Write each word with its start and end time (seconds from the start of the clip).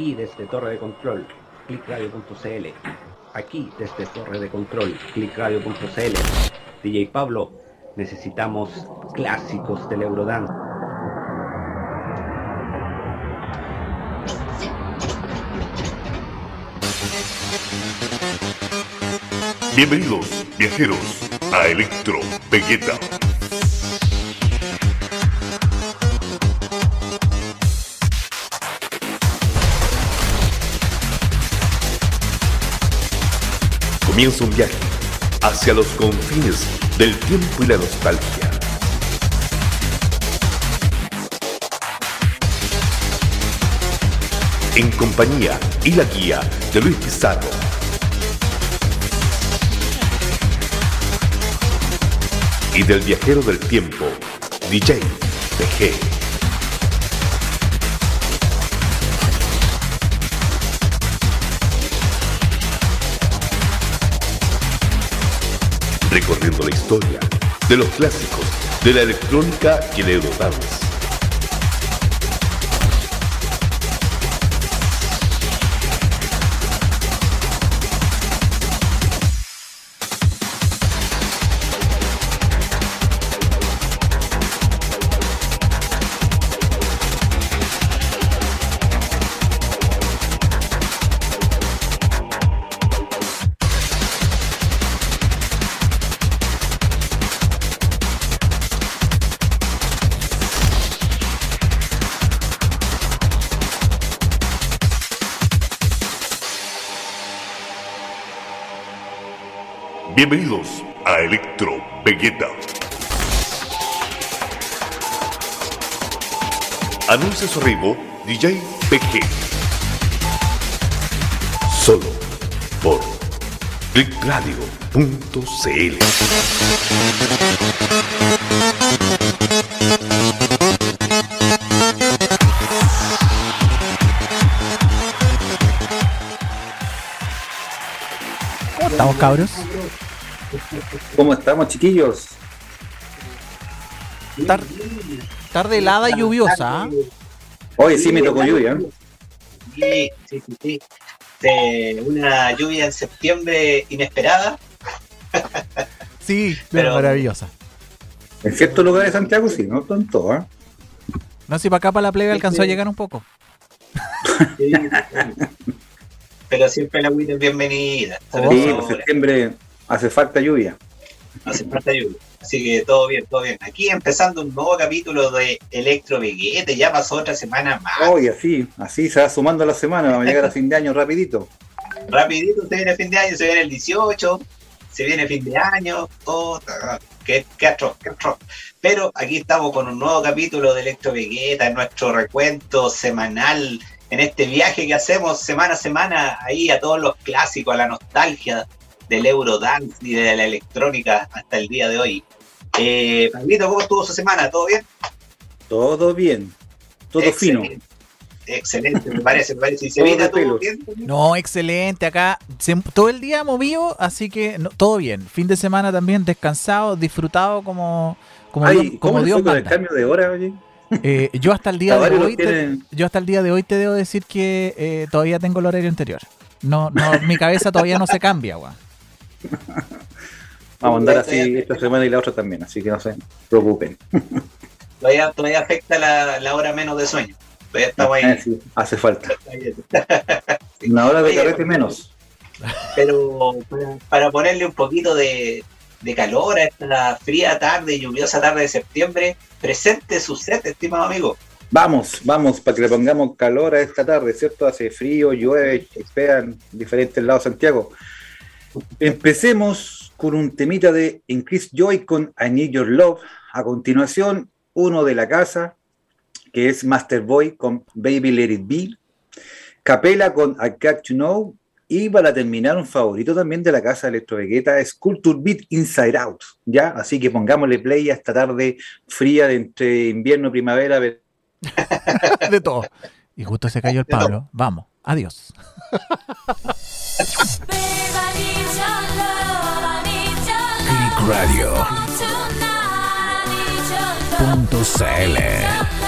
Aquí 0.00 0.14
desde 0.14 0.46
Torre 0.46 0.70
de 0.70 0.78
Control, 0.78 1.26
clickradio.cl. 1.66 2.66
Aquí 3.34 3.70
desde 3.78 4.06
Torre 4.06 4.40
de 4.40 4.48
Control, 4.48 4.96
clickradio.cl. 5.12 6.14
DJ 6.82 7.10
Pablo, 7.12 7.52
necesitamos 7.96 8.70
clásicos 9.12 9.86
del 9.90 10.00
Eurodance. 10.00 10.54
Bienvenidos, 19.76 20.46
viajeros, 20.56 21.30
a 21.52 21.66
Electro 21.66 22.20
Vegeta. 22.50 23.29
Comienza 34.20 34.44
un 34.44 34.54
viaje 34.54 34.76
hacia 35.40 35.72
los 35.72 35.86
confines 35.92 36.66
del 36.98 37.18
tiempo 37.20 37.64
y 37.64 37.66
la 37.68 37.78
nostalgia. 37.78 38.50
En 44.76 44.90
compañía 44.90 45.58
y 45.84 45.92
la 45.92 46.04
guía 46.04 46.40
de 46.74 46.82
Luis 46.82 46.96
Pizarro. 46.96 47.48
Y 52.74 52.82
del 52.82 53.00
viajero 53.00 53.40
del 53.40 53.58
tiempo, 53.58 54.04
DJ 54.70 55.00
PG. 55.56 56.19
Recorriendo 66.10 66.66
la 66.66 66.74
historia 66.74 67.20
de 67.68 67.76
los 67.76 67.88
clásicos 67.90 68.44
de 68.84 68.94
la 68.94 69.02
electrónica 69.02 69.80
y 69.96 70.00
el 70.00 70.10
Eurodance. 70.10 70.79
Bienvenidos 110.30 110.84
a 111.04 111.18
Electro 111.22 111.82
Vegeta. 112.04 112.46
Anuncia 117.08 117.48
su 117.48 117.60
arribo 117.60 117.96
DJ 118.24 118.62
PG. 118.88 119.18
Solo 121.82 122.06
por 122.80 123.00
clickradio.cl. 123.92 125.98
¿Cómo 138.76 138.88
estamos, 138.88 139.16
cabros? 139.16 139.69
¿Cómo 141.16 141.32
estamos, 141.34 141.68
chiquillos? 141.68 142.28
Tar- 144.46 144.62
tarde 145.52 145.78
helada 145.78 146.10
y 146.10 146.16
lluviosa. 146.18 146.88
Hoy 147.76 147.98
sí 147.98 148.12
me 148.12 148.22
tocó 148.22 148.42
lluvia. 148.44 148.78
Sí, 149.74 150.10
sí, 150.28 150.40
sí, 150.46 150.56
sí. 150.62 150.80
De 151.40 152.02
una 152.06 152.52
lluvia 152.52 152.86
en 152.86 152.92
septiembre 152.92 153.86
inesperada. 153.88 154.58
Sí, 156.22 156.56
pero 156.70 156.94
maravillosa. 156.94 157.48
En 158.44 158.54
ciertos 158.54 158.84
lugares 158.84 159.12
de 159.12 159.18
Santiago 159.18 159.48
sí, 159.48 159.64
no 159.66 159.82
tanto, 159.82 160.32
¿eh? 160.32 160.40
No 161.48 161.58
sé 161.58 161.62
si 161.62 161.70
para 161.70 161.78
acá, 161.78 161.90
para 161.90 162.02
la 162.02 162.12
plebe, 162.12 162.30
alcanzó 162.30 162.62
a 162.62 162.66
llegar 162.66 162.86
un 162.86 162.94
poco. 162.94 163.24
Sí. 164.56 164.70
Pero 166.48 166.68
siempre 166.68 167.02
la 167.02 167.08
agüita 167.08 167.32
es 167.32 167.38
bienvenida. 167.40 168.20
Sí, 168.32 168.64
en 168.68 168.86
septiembre 168.86 169.54
hace 169.88 170.08
falta 170.08 170.40
lluvia. 170.40 170.76
Hace 171.44 171.64
falta 171.64 171.92
lluvia. 171.92 172.16
Así 172.40 172.64
que 172.64 172.84
todo 172.84 173.06
bien, 173.06 173.26
todo 173.26 173.42
bien. 173.42 173.58
Aquí 173.60 173.90
empezando 173.90 174.40
un 174.42 174.54
nuevo 174.54 174.76
capítulo 174.76 175.30
de 175.30 175.58
Electro 175.70 176.18
Veguete. 176.20 176.74
Ya 176.74 176.90
pasó 176.90 177.16
otra 177.16 177.34
semana 177.34 177.78
más. 177.80 178.08
Hoy 178.08 178.28
así, 178.28 178.66
así 178.78 179.10
se 179.10 179.20
va 179.20 179.28
sumando 179.28 179.64
la 179.66 179.74
semana, 179.74 180.10
vamos 180.10 180.26
a 180.26 180.28
llegar 180.28 180.44
a 180.46 180.50
fin 180.50 180.68
de 180.68 180.76
año 180.76 180.92
rapidito. 180.92 181.48
Rapidito 182.08 182.66
se 182.66 182.76
viene 182.76 182.96
fin 182.96 183.10
de 183.10 183.18
año, 183.18 183.36
se 183.36 183.44
viene 183.44 183.60
el 183.60 183.68
18, 183.68 184.40
se 184.90 185.04
viene 185.04 185.26
fin 185.26 185.44
de 185.44 185.56
año, 185.56 186.08
todo, 186.24 186.62
qué, 187.24 187.44
qué 187.58 187.66
atroz, 187.66 187.96
qué 188.02 188.08
atroz. 188.08 188.38
Pero 188.80 189.12
aquí 189.14 189.36
estamos 189.36 189.72
con 189.72 189.86
un 189.88 189.98
nuevo 189.98 190.22
capítulo 190.22 190.72
de 190.72 190.80
Electro 190.80 191.12
Vegeta, 191.12 191.66
en 191.66 191.74
nuestro 191.74 192.12
recuento 192.12 192.88
semanal, 192.88 193.80
en 194.08 194.20
este 194.20 194.46
viaje 194.46 194.86
que 194.86 194.94
hacemos 194.94 195.40
semana 195.40 195.74
a 195.74 195.76
semana, 195.76 196.38
ahí 196.46 196.70
a 196.70 196.80
todos 196.80 197.00
los 197.00 197.16
clásicos, 197.16 197.74
a 197.74 197.78
la 197.78 197.86
nostalgia 197.86 198.66
del 199.10 199.26
Eurodance 199.26 199.96
y 200.00 200.14
de 200.14 200.34
la 200.36 200.44
electrónica 200.44 201.28
hasta 201.32 201.58
el 201.58 201.68
día 201.68 201.88
de 201.90 201.98
hoy. 201.98 202.24
Eh, 202.78 203.28
Pablito, 203.32 203.68
¿cómo 203.68 203.80
estuvo 203.82 204.06
su 204.06 204.12
semana? 204.14 204.48
¿Todo 204.50 204.66
bien? 204.66 204.82
Todo 205.68 206.14
bien, 206.14 206.52
todo 207.10 207.30
fino. 207.32 207.62
Excelente. 208.46 209.10
Me 209.10 209.20
parece, 209.20 209.54
me 209.54 209.60
parece. 209.60 209.86
¿Y 209.86 209.90
se 209.90 210.02
Todo 210.16 210.30
todo 210.30 210.58
bien? 210.58 210.78
No, 210.96 211.36
excelente. 211.36 212.06
Acá 212.06 212.38
se- 212.58 212.74
todo 212.94 213.08
el 213.08 213.20
día 213.20 213.44
movido, 213.44 213.94
así 214.00 214.28
que 214.30 214.58
no, 214.58 214.70
todo 214.70 214.96
bien. 214.96 215.26
Fin 215.26 215.46
de 215.46 215.56
semana 215.56 215.92
también 215.92 216.24
descansado, 216.24 216.96
disfrutado 216.96 217.62
como, 217.62 218.16
como, 218.50 218.66
Ay, 218.66 218.76
Dios, 218.76 218.84
como 219.00 219.14
¿Cómo 219.14 219.24
Dios 219.24 219.42
con 219.42 219.48
el 219.48 219.54
manda. 219.62 219.70
cambio 219.70 219.90
de 219.92 220.04
hora, 220.04 220.30
oye? 220.30 220.52
Eh, 221.04 221.30
yo 221.34 221.52
hasta 221.52 221.70
el 221.70 221.78
día 221.78 221.98
de 222.00 222.16
hoy, 222.16 222.36
te- 222.36 222.78
yo 222.90 223.06
hasta 223.06 223.18
el 223.20 223.26
día 223.26 223.42
de 223.42 223.52
hoy 223.52 223.62
te 223.62 223.76
debo 223.76 223.92
decir 223.92 224.24
que 224.24 224.74
eh, 224.76 225.06
todavía 225.10 225.38
tengo 225.38 225.60
el 225.60 225.66
horario 225.66 225.88
anterior. 225.88 226.20
No, 226.62 226.90
no, 226.90 227.20
mi 227.26 227.36
cabeza 227.36 227.70
todavía 227.70 227.98
no 227.98 228.06
se 228.08 228.18
cambia, 228.18 228.56
weón. 228.58 228.74
Vamos 230.80 230.96
a 230.96 230.98
andar 230.98 231.18
así 231.18 231.58
esta 231.58 231.78
semana 231.78 232.06
y 232.06 232.08
la 232.08 232.18
otra 232.18 232.32
también, 232.32 232.62
así 232.62 232.82
que 232.82 232.90
no 232.90 232.98
se 232.98 233.14
preocupen. 233.48 233.98
Todavía, 234.98 235.30
todavía 235.32 235.60
afecta 235.60 235.98
la, 235.98 236.40
la 236.40 236.54
hora 236.54 236.72
menos 236.72 236.96
de 236.98 237.06
sueño. 237.06 237.36
Todavía 237.70 237.88
estamos 237.88 238.16
ahí. 238.16 238.38
Sí, 238.42 238.58
hace 238.74 238.96
falta. 238.96 239.28
Una 240.88 241.06
hora 241.06 241.22
de 241.22 241.34
carrete 241.34 241.64
menos. 241.64 242.14
Pero 242.96 243.56
para, 244.08 244.30
ponerle 244.30 244.66
un 244.66 244.72
poquito 244.72 245.14
de, 245.14 245.64
de 246.00 246.14
calor 246.14 246.58
a 246.58 246.64
esta 246.64 247.16
fría 247.16 247.58
tarde 247.58 247.94
y 247.94 248.00
lluviosa 248.00 248.40
tarde 248.40 248.62
de 248.62 248.68
septiembre, 248.68 249.36
presente 249.60 250.20
su 250.20 250.36
set, 250.36 250.64
estimado 250.66 251.04
amigo. 251.04 251.36
Vamos, 251.70 252.20
vamos, 252.24 252.60
para 252.60 252.74
que 252.74 252.82
le 252.82 252.88
pongamos 252.88 253.36
calor 253.36 253.74
a 253.74 253.80
esta 253.80 254.04
tarde, 254.04 254.32
¿cierto? 254.32 254.66
Hace 254.66 254.90
frío, 254.90 255.32
llueve, 255.32 255.86
en 256.16 256.58
diferentes 256.72 257.22
lados 257.22 257.44
de 257.44 257.50
Santiago. 257.50 257.92
Empecemos 258.98 260.12
con 260.16 260.34
un 260.34 260.54
temita 260.54 260.92
de 260.92 261.22
Increase 261.26 261.70
Joy 261.72 262.04
con 262.04 262.32
I 262.38 262.50
Need 262.50 262.70
Your 262.70 262.88
Love. 262.88 263.20
A 263.52 263.64
continuación, 263.64 264.50
uno 264.74 265.02
de 265.02 265.14
la 265.14 265.28
casa, 265.28 265.76
que 266.52 266.68
es 266.68 266.84
Master 266.84 267.22
Boy 267.22 267.56
con 267.56 267.84
Baby 267.94 268.30
Let 268.30 268.52
It 268.52 268.66
Be. 268.66 268.90
Capela 269.82 270.32
con 270.32 270.52
I 270.60 270.70
Got 270.70 271.02
to 271.02 271.14
Know. 271.14 271.56
Y 271.88 272.08
para 272.08 272.32
terminar, 272.32 272.76
un 272.76 272.86
favorito 272.86 273.34
también 273.34 273.64
de 273.64 273.72
la 273.72 273.82
casa 273.82 274.06
de 274.06 274.18
Electro 274.18 274.36
Vegeta 274.36 274.78
es 274.78 274.94
Culture 274.94 275.38
Beat 275.42 275.62
Inside 275.70 276.16
Out. 276.16 276.44
¿ya? 276.64 276.90
Así 276.90 277.18
que 277.18 277.30
pongámosle 277.30 277.80
play 277.80 278.10
a 278.10 278.14
esta 278.14 278.32
tarde 278.32 278.76
fría 279.08 279.48
de 279.48 279.56
entre 279.56 280.08
invierno 280.08 280.48
y 280.48 280.50
primavera. 280.52 281.00
De 282.50 282.60
todo. 282.60 282.84
Y 283.34 283.44
justo 283.44 283.68
se 283.68 283.82
cayó 283.82 284.00
el 284.00 284.06
Pablo. 284.06 284.48
Vamos, 284.52 284.86
adiós. 285.10 285.52
Click 290.86 291.18
Radio. 291.28 291.74
Punto 294.38 294.84
CL. 294.84 295.99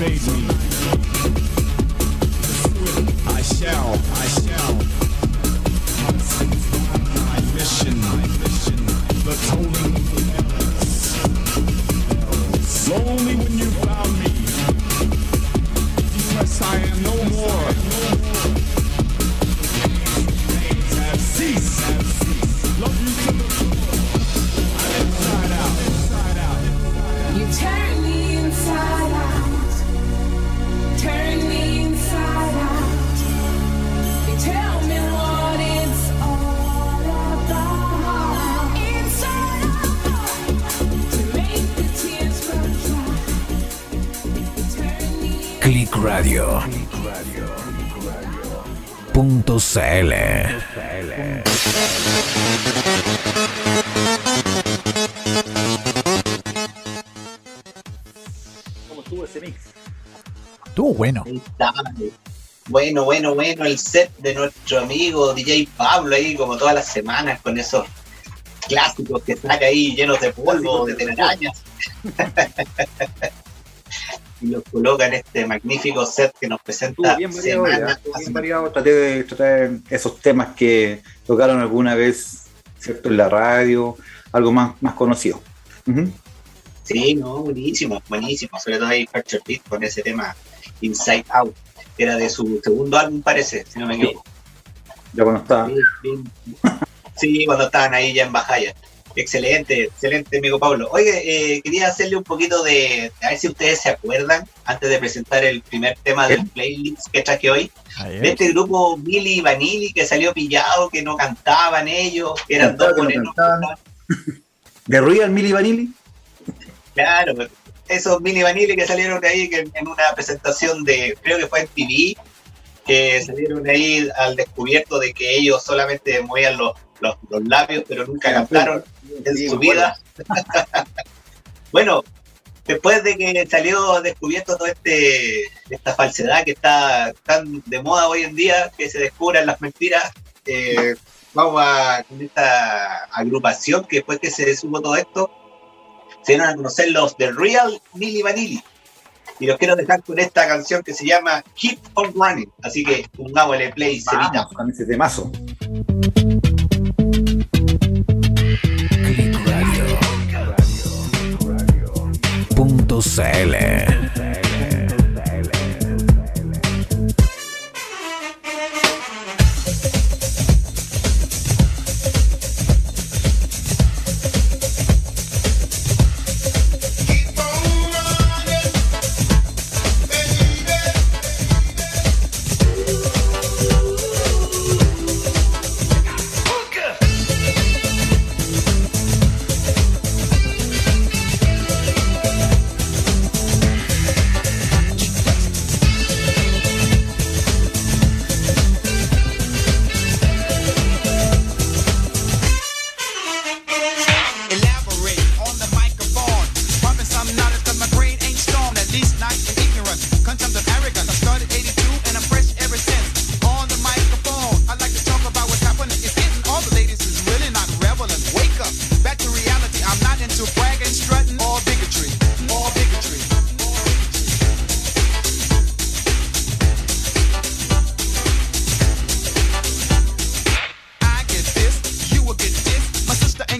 invade 0.00 0.48
me. 0.48 0.57
CL. 49.58 50.14
¿Cómo 58.88 59.00
estuvo 59.02 59.24
ese 59.24 59.40
mix? 59.40 59.56
Estuvo 60.66 60.94
bueno. 60.94 61.24
Bueno, 62.68 63.04
bueno, 63.04 63.34
bueno, 63.34 63.64
el 63.64 63.78
set 63.78 64.16
de 64.18 64.34
nuestro 64.34 64.80
amigo 64.80 65.34
DJ 65.34 65.68
Pablo 65.76 66.14
ahí, 66.14 66.36
como 66.36 66.56
todas 66.56 66.74
las 66.74 66.86
semanas, 66.86 67.40
con 67.40 67.58
esos 67.58 67.86
clásicos 68.68 69.22
que 69.24 69.36
saca 69.36 69.66
ahí 69.66 69.96
llenos 69.96 70.20
de 70.20 70.32
polvo, 70.32 70.86
de 70.86 70.94
telarañas. 70.94 71.64
y 74.40 74.46
los 74.48 74.62
coloca 74.64 75.06
en 75.06 75.14
este 75.14 75.46
magnífico 75.46 76.06
set 76.06 76.32
que 76.38 76.48
nos 76.48 76.60
presenta 76.62 77.16
bien 77.16 77.30
variado, 77.34 77.98
bien 78.18 78.32
variado. 78.32 78.70
Traté 78.70 78.92
de 78.92 79.24
tratar 79.24 79.70
esos 79.90 80.20
temas 80.20 80.54
que 80.54 81.02
tocaron 81.26 81.60
alguna 81.60 81.94
vez, 81.94 82.44
¿cierto? 82.78 83.08
En 83.08 83.16
la 83.16 83.28
radio, 83.28 83.96
algo 84.32 84.52
más, 84.52 84.80
más 84.80 84.94
conocido. 84.94 85.40
Sí, 86.84 87.14
no, 87.14 87.38
buenísimo, 87.42 88.02
buenísimo. 88.08 88.58
Sobre 88.58 88.78
todo 88.78 88.88
ahí 88.88 89.06
Fracture 89.06 89.42
Beat 89.46 89.68
con 89.68 89.82
ese 89.82 90.02
tema 90.02 90.34
Inside 90.80 91.24
Out, 91.30 91.54
que 91.96 92.04
era 92.04 92.16
de 92.16 92.28
su 92.28 92.60
segundo 92.62 92.98
álbum, 92.98 93.22
parece, 93.22 93.64
si 93.68 93.78
no 93.78 93.86
me 93.86 93.96
equivoco. 93.96 94.24
Ya 95.12 95.24
cuando 95.24 95.42
estaba. 95.42 95.68
Sí. 95.68 96.24
Sí, 97.16 97.46
cuando 97.46 97.64
estaban 97.64 97.94
ahí 97.94 98.12
ya 98.14 98.24
en 98.24 98.32
Bajaya. 98.32 98.74
Excelente, 99.18 99.82
excelente, 99.82 100.38
amigo 100.38 100.60
Pablo. 100.60 100.88
Oye, 100.92 101.56
eh, 101.56 101.60
quería 101.62 101.88
hacerle 101.88 102.14
un 102.14 102.22
poquito 102.22 102.62
de. 102.62 103.10
A 103.20 103.30
ver 103.30 103.38
si 103.38 103.48
ustedes 103.48 103.80
se 103.80 103.88
acuerdan, 103.88 104.48
antes 104.64 104.88
de 104.88 104.96
presentar 104.96 105.44
el 105.44 105.60
primer 105.60 105.98
tema 106.04 106.28
del 106.28 106.46
playlist 106.46 107.08
que 107.12 107.22
traje 107.22 107.50
hoy, 107.50 107.72
Ahí 107.96 108.18
de 108.20 108.28
es. 108.28 108.32
este 108.34 108.52
grupo 108.52 108.96
Milli 108.96 109.40
Vanilli 109.40 109.92
que 109.92 110.06
salió 110.06 110.32
pillado, 110.32 110.88
que 110.88 111.02
no 111.02 111.16
cantaban 111.16 111.88
ellos, 111.88 112.34
que 112.46 112.54
eran 112.54 112.76
Cantaba, 112.76 112.92
dos 112.92 113.06
que 113.08 113.16
no. 113.16 113.34
¿De 114.86 115.00
Real 115.00 115.30
Milli 115.30 115.50
Vanilli? 115.50 115.92
Claro, 116.94 117.48
esos 117.88 118.20
Milli 118.20 118.44
Vanilli 118.44 118.76
que 118.76 118.86
salieron 118.86 119.20
de 119.20 119.28
ahí 119.30 119.50
que 119.50 119.58
en 119.58 119.72
en 119.74 119.88
una 119.88 120.14
presentación 120.14 120.84
de, 120.84 121.18
creo 121.20 121.38
que 121.38 121.48
fue 121.48 121.62
en 121.62 121.66
TV, 121.66 122.16
que 122.86 123.20
salieron 123.20 123.68
ahí 123.68 124.08
al 124.16 124.36
descubierto 124.36 125.00
de 125.00 125.12
que 125.12 125.34
ellos 125.34 125.60
solamente 125.64 126.22
movían 126.22 126.56
los, 126.56 126.76
los, 127.00 127.16
los 127.28 127.44
labios, 127.44 127.82
pero 127.88 128.06
nunca 128.06 128.32
cantaron 128.32 128.84
en 129.24 129.36
Sí, 129.36 129.48
su 129.48 129.56
acuerdo. 129.56 129.72
vida. 129.72 129.98
bueno, 131.72 132.02
después 132.66 133.02
de 133.04 133.16
que 133.16 133.46
salió 133.50 134.00
descubierto 134.00 134.56
toda 134.56 134.70
este, 134.70 135.44
esta 135.70 135.94
falsedad 135.94 136.44
que 136.44 136.52
está 136.52 137.12
tan 137.24 137.62
de 137.66 137.82
moda 137.82 138.08
hoy 138.08 138.22
en 138.22 138.34
día, 138.34 138.70
que 138.76 138.88
se 138.88 138.98
descubran 138.98 139.46
las 139.46 139.60
mentiras, 139.60 140.10
eh, 140.46 140.94
vamos 141.34 141.60
a 141.64 142.04
con 142.08 142.20
esta 142.20 143.04
agrupación 143.12 143.84
que 143.84 143.96
después 143.96 144.18
que 144.18 144.30
se 144.30 144.56
supo 144.56 144.80
todo 144.80 144.96
esto, 144.96 145.30
se 146.22 146.32
dieron 146.32 146.48
a 146.48 146.56
conocer 146.56 146.90
los 146.90 147.16
The 147.16 147.32
Real 147.32 147.80
Milli 147.94 148.22
Vanilli. 148.22 148.62
Y 149.40 149.46
los 149.46 149.56
quiero 149.56 149.76
dejar 149.76 150.02
con 150.02 150.18
esta 150.18 150.48
canción 150.48 150.82
que 150.82 150.92
se 150.92 151.06
llama 151.06 151.44
Keep 151.54 151.78
on 151.94 152.12
Running. 152.12 152.50
Así 152.62 152.82
que 152.82 153.06
pongámosle 153.16 153.70
play. 153.72 154.02
Vamos 154.10 154.52
con 154.52 154.68
ese 154.68 154.84
temazo. 154.84 155.30
CL. 163.00 164.27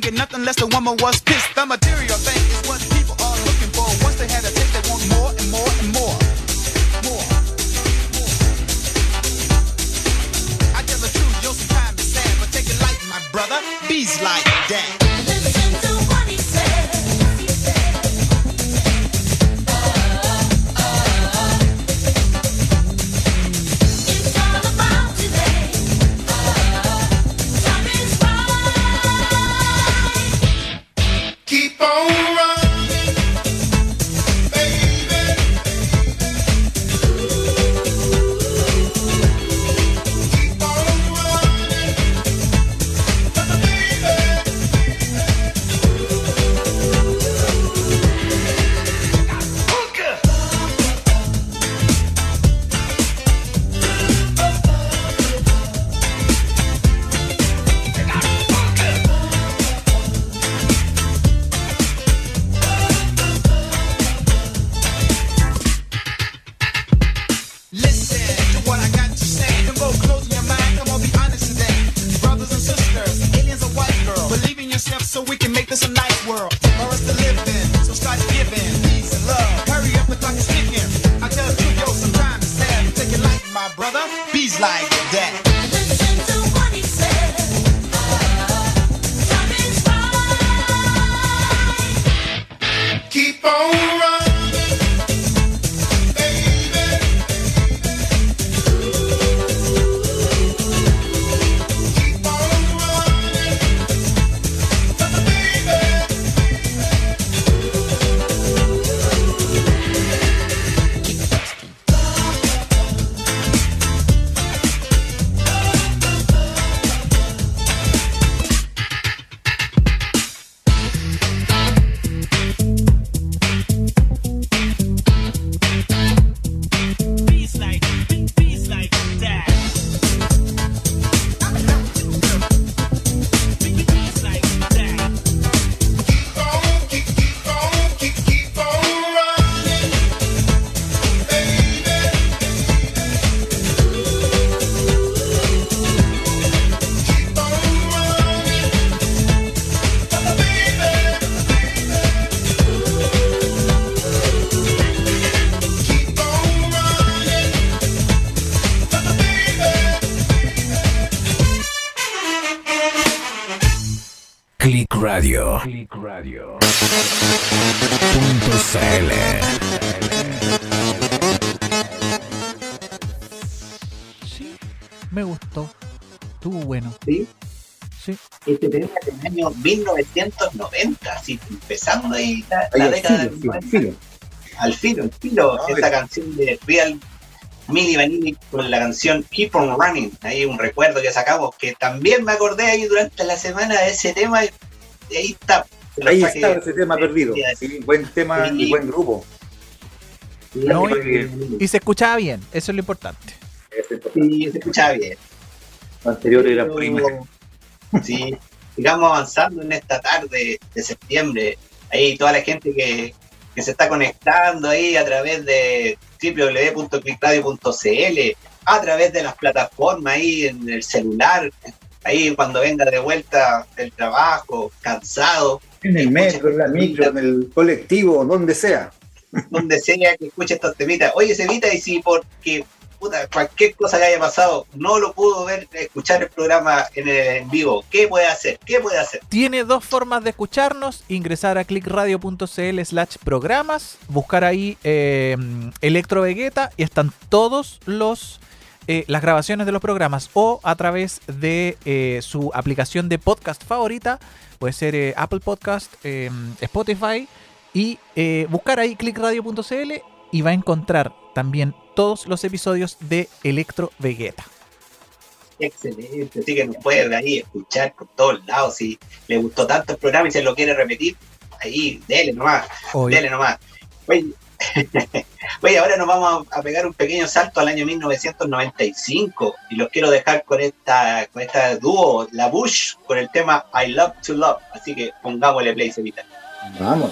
Get 0.08 0.16
nothing 0.16 0.42
less 0.42 0.56
the 0.56 0.66
woman 0.68 0.96
was 1.02 1.20
pissed. 1.20 1.54
The 1.54 1.66
material 1.66 2.16
thing 2.16 2.40
is 2.48 2.66
what 2.66 2.80
people 2.96 3.14
are 3.20 3.36
looking 3.44 3.68
for. 3.76 3.84
Once 4.02 4.16
they 4.16 4.26
had 4.26 4.42
a 4.42 4.48
taste, 4.48 4.72
they 4.72 4.80
want 4.88 5.04
more 5.12 5.32
and 5.36 5.50
more 5.52 5.68
and 5.68 5.92
more. 5.92 6.16
More. 7.04 7.28
more. 8.16 8.32
I 10.72 10.80
tell 10.88 10.96
the 11.04 11.12
truth, 11.12 11.42
you're 11.44 11.52
sometimes 11.52 12.00
it's 12.00 12.08
sad, 12.08 12.40
but 12.40 12.48
take 12.52 12.70
it 12.72 12.80
light, 12.80 12.96
my 13.10 13.20
brother. 13.32 13.60
Bees 13.86 14.22
like 14.22 14.44
that. 14.72 15.07
Este 178.48 178.68
tema 178.70 178.88
es 179.00 179.06
del 179.06 179.26
año 179.26 179.50
1990, 179.50 181.12
así 181.12 181.38
empezando 181.50 182.16
ahí 182.16 182.42
la, 182.48 182.68
la 182.72 182.90
década 182.90 183.28
filo, 183.28 183.30
del 183.30 183.40
sí, 183.40 183.48
al 183.48 183.60
90. 183.60 183.68
filo. 183.70 183.94
Al 184.58 184.74
filo, 184.74 185.02
al 185.04 185.12
filo, 185.12 185.58
Ay. 185.66 185.74
esta 185.74 185.90
canción 185.90 186.36
de 186.36 186.58
Real 186.66 186.98
Mini 187.68 187.96
Vanilli 187.96 188.36
con 188.50 188.70
la 188.70 188.78
canción 188.78 189.22
Keep 189.30 189.54
on 189.54 189.78
Running. 189.78 190.12
Ahí 190.22 190.46
un 190.46 190.58
recuerdo 190.58 191.02
que 191.02 191.12
sacamos, 191.12 191.54
que 191.56 191.74
también 191.78 192.24
me 192.24 192.32
acordé 192.32 192.64
ahí 192.64 192.86
durante 192.86 193.22
la 193.24 193.36
semana 193.36 193.78
de 193.82 193.90
ese 193.90 194.14
tema. 194.14 194.44
Y 194.44 195.16
ahí 195.16 195.36
está. 195.38 195.66
Ahí 196.06 196.22
está 196.22 196.52
ese 196.52 196.72
tema 196.72 196.96
perdido. 196.96 197.34
Sí, 197.58 197.80
buen 197.84 198.06
tema 198.12 198.48
y 198.48 198.70
buen 198.70 198.86
grupo. 198.86 199.24
No. 200.54 200.84
Y 201.60 201.68
se 201.68 201.76
escuchaba 201.76 202.16
bien, 202.16 202.40
eso 202.52 202.72
es 202.72 202.76
lo 202.76 202.80
importante. 202.80 203.34
Es 203.70 203.90
importante. 203.90 204.28
Sí, 204.28 204.50
se 204.50 204.58
escuchaba 204.58 204.92
bien. 204.94 205.18
Lo 206.04 206.10
anterior 206.12 206.46
era 206.46 206.66
imagen. 206.82 207.20
Sí, 208.02 208.36
sigamos 208.74 209.10
avanzando 209.10 209.62
en 209.62 209.72
esta 209.72 210.00
tarde 210.00 210.58
de 210.74 210.82
septiembre. 210.82 211.58
Ahí 211.90 212.16
toda 212.16 212.32
la 212.32 212.42
gente 212.42 212.74
que, 212.74 213.14
que 213.54 213.62
se 213.62 213.72
está 213.72 213.88
conectando 213.88 214.68
ahí 214.68 214.96
a 214.96 215.04
través 215.04 215.44
de 215.44 215.98
www.clickradio.cl, 216.22 218.36
a 218.66 218.80
través 218.80 219.12
de 219.12 219.22
las 219.22 219.34
plataformas 219.36 220.14
ahí 220.14 220.46
en 220.46 220.68
el 220.68 220.82
celular, 220.82 221.50
ahí 222.04 222.34
cuando 222.34 222.60
venga 222.60 222.84
de 222.84 222.98
vuelta 222.98 223.66
del 223.76 223.92
trabajo, 223.92 224.70
cansado, 224.80 225.60
En 225.82 225.96
el 225.96 226.10
metro, 226.10 226.50
en 226.50 226.58
la 226.58 226.68
micro, 226.68 227.08
en 227.08 227.18
el 227.18 227.50
colectivo, 227.54 228.24
donde 228.24 228.54
sea. 228.54 228.90
donde 229.50 229.78
sea 229.78 230.16
que 230.16 230.26
escuche 230.26 230.54
estos 230.54 230.76
temitas. 230.76 231.12
Oye, 231.14 231.34
Sevita, 231.34 231.72
y 231.72 231.80
si 231.80 232.00
porque 232.00 232.64
puta, 232.98 233.26
cualquier 233.28 233.74
cosa 233.76 233.98
que 233.98 234.04
haya 234.04 234.18
pasado 234.18 234.66
no 234.74 234.98
lo 234.98 235.12
pudo 235.12 235.44
ver, 235.44 235.68
escuchar 235.72 236.22
el 236.22 236.28
programa 236.28 236.84
en, 236.94 237.48
vivo, 237.50 237.84
¿qué 237.90 238.08
puede 238.08 238.26
hacer? 238.26 238.58
¿Qué 238.64 238.80
puede 238.80 238.98
hacer? 238.98 239.20
Tiene 239.28 239.64
dos 239.64 239.84
formas 239.84 240.24
de 240.24 240.30
escucharnos. 240.30 241.04
Ingresar 241.08 241.58
a 241.58 241.64
clickradio.cl 241.64 242.80
slash 242.84 243.16
programas. 243.24 243.98
Buscar 244.08 244.44
ahí 244.44 244.76
eh, 244.84 245.36
Electro 245.80 246.22
Vegeta 246.22 246.70
y 246.76 246.82
están 246.82 247.12
todos 247.28 247.80
los... 247.86 248.40
eh, 248.88 249.04
las 249.06 249.22
grabaciones 249.22 249.66
de 249.66 249.72
los 249.72 249.82
programas 249.82 250.30
o 250.32 250.60
a 250.62 250.74
través 250.74 251.20
de 251.26 251.76
eh, 251.84 252.20
su 252.22 252.50
aplicación 252.54 253.08
de 253.08 253.18
podcast 253.18 253.62
favorita, 253.62 254.18
puede 254.58 254.72
ser 254.72 254.94
eh, 254.94 255.14
Apple 255.16 255.40
Podcast, 255.40 255.92
eh, 256.04 256.30
Spotify, 256.60 257.28
y 257.74 257.98
buscar 258.48 258.80
ahí 258.80 258.96
clickradio.cl 258.96 259.92
y 260.32 260.42
va 260.42 260.50
a 260.50 260.54
encontrar 260.54 261.12
también 261.34 261.74
todos 261.98 262.28
los 262.28 262.44
episodios 262.44 262.96
de 263.00 263.28
Electro 263.42 263.90
Vegeta. 263.98 264.44
Excelente, 265.58 266.38
así 266.38 266.54
que 266.54 266.64
nos 266.64 266.76
puede 266.76 267.12
ahí 267.16 267.38
escuchar 267.38 267.92
por 267.92 268.06
todos 268.14 268.46
lados. 268.46 268.76
Si 268.76 268.96
le 269.26 269.38
gustó 269.38 269.66
tanto 269.66 269.94
el 269.94 269.98
programa 269.98 270.28
y 270.28 270.30
se 270.30 270.40
lo 270.40 270.54
quiere 270.54 270.74
repetir, 270.74 271.16
ahí, 271.60 272.00
dele 272.06 272.34
nomás, 272.34 272.68
dele 273.10 273.28
nomás. 273.28 273.58
Oye, 274.06 274.26
oye, 275.60 275.78
ahora 275.78 275.96
nos 275.96 276.06
vamos 276.06 276.46
a, 276.52 276.60
a 276.60 276.62
pegar 276.62 276.86
un 276.86 276.94
pequeño 276.94 277.26
salto 277.26 277.58
al 277.58 277.66
año 277.66 277.84
1995 277.84 279.56
y 279.70 279.74
los 279.74 279.88
quiero 279.88 280.08
dejar 280.08 280.44
con 280.44 280.60
esta, 280.60 281.26
con 281.32 281.42
esta 281.42 281.74
dúo, 281.78 282.28
La 282.30 282.46
Bush, 282.46 282.94
con 283.08 283.18
el 283.18 283.28
tema 283.32 283.66
I 283.74 283.88
Love 283.88 284.12
to 284.24 284.34
Love. 284.34 284.58
Así 284.72 284.94
que 284.94 285.10
pongámosle 285.20 285.74
play, 285.74 285.90
Sevita. 285.90 286.22
Vamos. 286.78 287.10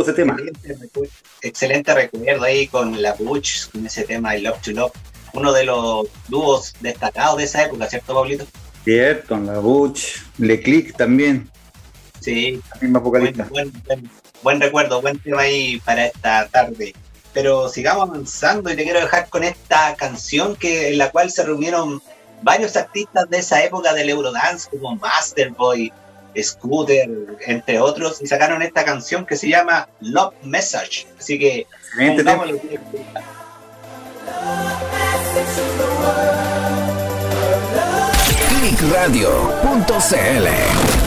Estuvo 0.00 0.02
ese 0.02 0.12
tema? 0.12 0.36
Excelente, 0.38 0.76
recu- 0.88 1.08
excelente 1.42 1.94
recuerdo 1.94 2.44
ahí 2.44 2.66
con 2.68 3.00
la 3.00 3.14
Butch, 3.14 3.70
con 3.70 3.86
ese 3.86 4.04
tema 4.04 4.36
I 4.36 4.42
Love 4.42 4.60
to 4.62 4.70
Love. 4.72 4.92
Uno 5.32 5.52
de 5.52 5.64
los 5.64 6.06
dúos 6.28 6.72
destacados 6.80 7.38
de 7.38 7.44
esa 7.44 7.64
época, 7.64 7.86
¿cierto, 7.86 8.14
Pablito? 8.14 8.46
Cierto, 8.84 9.36
la 9.38 9.58
Butch, 9.58 10.16
Le 10.38 10.60
Click 10.60 10.96
también, 10.96 11.48
Sí, 12.20 12.60
la 12.74 12.80
misma 12.80 12.98
buen, 12.98 13.22
vocalista. 13.22 13.44
buen, 13.50 13.72
buen- 13.86 14.10
buen 14.42 14.60
recuerdo, 14.60 15.00
buen 15.00 15.18
tema 15.20 15.42
ahí 15.42 15.80
para 15.84 16.06
esta 16.06 16.46
tarde. 16.48 16.94
Pero 17.32 17.68
sigamos 17.68 18.08
avanzando 18.10 18.70
y 18.72 18.76
te 18.76 18.82
quiero 18.82 19.00
dejar 19.00 19.28
con 19.28 19.44
esta 19.44 19.94
canción 19.96 20.56
que 20.56 20.88
en 20.88 20.98
la 20.98 21.10
cual 21.10 21.30
se 21.30 21.44
reunieron 21.44 22.02
varios 22.42 22.76
artistas 22.76 23.30
de 23.30 23.38
esa 23.38 23.62
época 23.64 23.94
del 23.94 24.10
Eurodance 24.10 24.68
como 24.68 24.96
Masterboy, 24.96 25.92
Scooter, 26.40 27.08
entre 27.46 27.80
otros, 27.80 28.22
y 28.22 28.26
sacaron 28.26 28.62
esta 28.62 28.84
canción 28.84 29.26
que 29.26 29.36
se 29.36 29.48
llama 29.48 29.88
Love 30.00 30.34
Message. 30.42 31.06
Así 31.18 31.38
que. 31.38 31.66
Clickradio.cl 38.48 40.99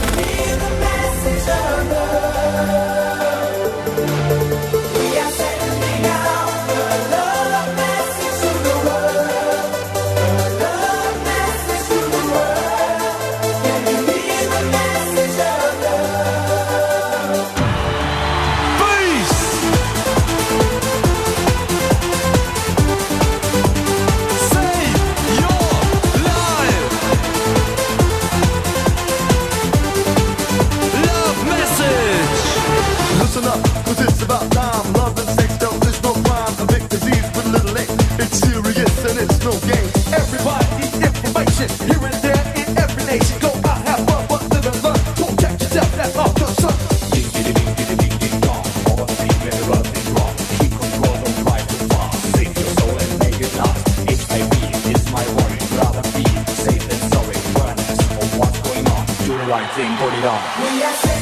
here 41.82 41.98
and 41.98 42.14
there 42.22 42.44
in 42.54 42.78
every 42.78 43.04
nation. 43.06 43.38
Go 43.40 43.50
I 43.64 43.74
have 43.90 44.06
fun, 44.06 44.22
and. 44.28 44.94
Protect 45.18 45.62
yourself, 45.62 45.90
that's 45.96 46.16
all 46.16 46.32
the 46.32 46.46
things 49.18 49.34
Save 52.36 52.54
your 52.54 52.70
soul 52.78 52.94
and 53.02 53.18
make 53.18 53.40
it 53.40 53.52
last. 53.58 53.82
HIV 54.06 54.54
is 54.94 55.02
my 55.10 55.24
be 56.14 56.24
safe 56.62 56.86
what's 58.38 58.60
going 58.62 58.86
on. 58.94 59.02
Do 59.26 59.32
the 59.36 59.46
right 59.50 59.70
thing, 59.74 59.90
put 59.98 60.14
it 60.14 60.24
on. 60.24 60.40
We 60.62 60.82
are 60.84 61.13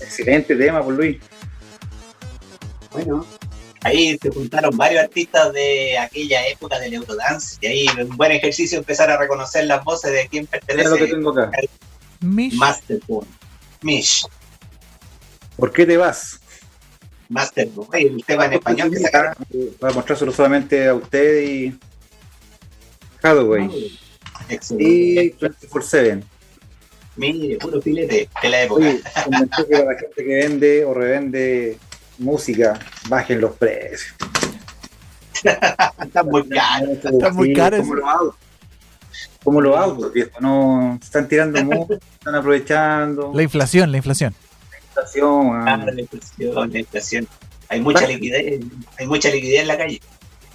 Excelente 0.00 0.54
tema, 0.56 0.82
por 0.82 0.94
Luis. 0.94 1.18
Bueno, 2.92 3.26
ahí 3.82 4.18
se 4.20 4.30
juntaron 4.30 4.76
varios 4.76 5.02
artistas 5.04 5.52
de 5.52 5.98
aquella 5.98 6.46
época 6.48 6.78
del 6.78 6.94
Eurodance 6.94 7.56
y 7.60 7.66
ahí 7.66 7.86
un 7.98 8.16
buen 8.16 8.32
ejercicio 8.32 8.78
empezar 8.78 9.10
a 9.10 9.16
reconocer 9.16 9.64
las 9.64 9.82
voces 9.84 10.12
de 10.12 10.28
quién 10.28 10.48
Mira 10.68 10.88
lo 10.88 10.96
que 10.96 10.98
pertenece 10.98 11.14
tengo 11.14 11.38
acá. 11.38 11.50
Mish. 12.20 12.58
Mish, 13.82 14.26
¿Por 15.56 15.72
qué 15.72 15.86
te 15.86 15.96
vas? 15.96 16.40
Masterboy, 17.28 18.06
el 18.06 18.24
tema 18.24 18.46
en 18.46 18.54
español 18.54 18.90
que 18.90 18.98
sacaron. 18.98 19.34
Voy 19.50 19.90
a 19.90 19.94
mostrárselo 19.94 20.32
solamente 20.32 20.88
a 20.88 20.94
usted 20.94 21.42
y 21.42 21.78
Hathaway. 23.22 23.98
Excelente. 24.48 25.24
y 25.24 25.30
24-7. 25.32 26.22
Mire, 27.16 27.56
puro 27.58 27.80
filete 27.82 28.28
de 28.42 28.48
la 28.48 28.62
época. 28.62 28.80
Oye, 28.80 29.00
un 29.26 29.38
mensaje 29.40 29.64
para 29.70 29.84
la 29.84 29.98
gente 29.98 30.14
que 30.24 30.34
vende 30.34 30.84
o 30.84 30.94
revende 30.94 31.78
música, 32.18 32.78
bajen 33.08 33.40
los 33.40 33.52
precios. 33.56 34.14
Está 35.44 36.22
muy 36.22 36.48
caro. 36.48 36.92
Está 36.92 37.30
muy 37.32 37.48
Sí, 37.48 37.54
caro 37.54 37.78
Como 37.78 37.94
los 37.94 38.08
autos. 38.08 38.34
Como 39.42 39.60
los 39.60 39.76
autos, 39.76 40.12
viejo. 40.12 40.30
No, 40.40 40.98
están 41.02 41.28
tirando 41.28 41.62
mucho, 41.64 41.94
están 41.94 42.34
aprovechando. 42.34 43.32
La 43.34 43.42
inflación, 43.42 43.90
la 43.90 43.96
inflación. 43.98 44.34
inflación, 44.88 45.68
Ah, 45.68 45.80
ah, 45.82 45.90
la 45.92 46.00
inflación, 46.00 46.72
la 46.72 46.78
inflación. 46.78 47.28
Hay 47.68 47.80
mucha 47.80 48.06
liquidez, 48.06 48.60
hay 48.98 49.06
mucha 49.06 49.30
liquidez 49.30 49.60
en 49.62 49.68
la 49.68 49.78
calle. 49.78 50.00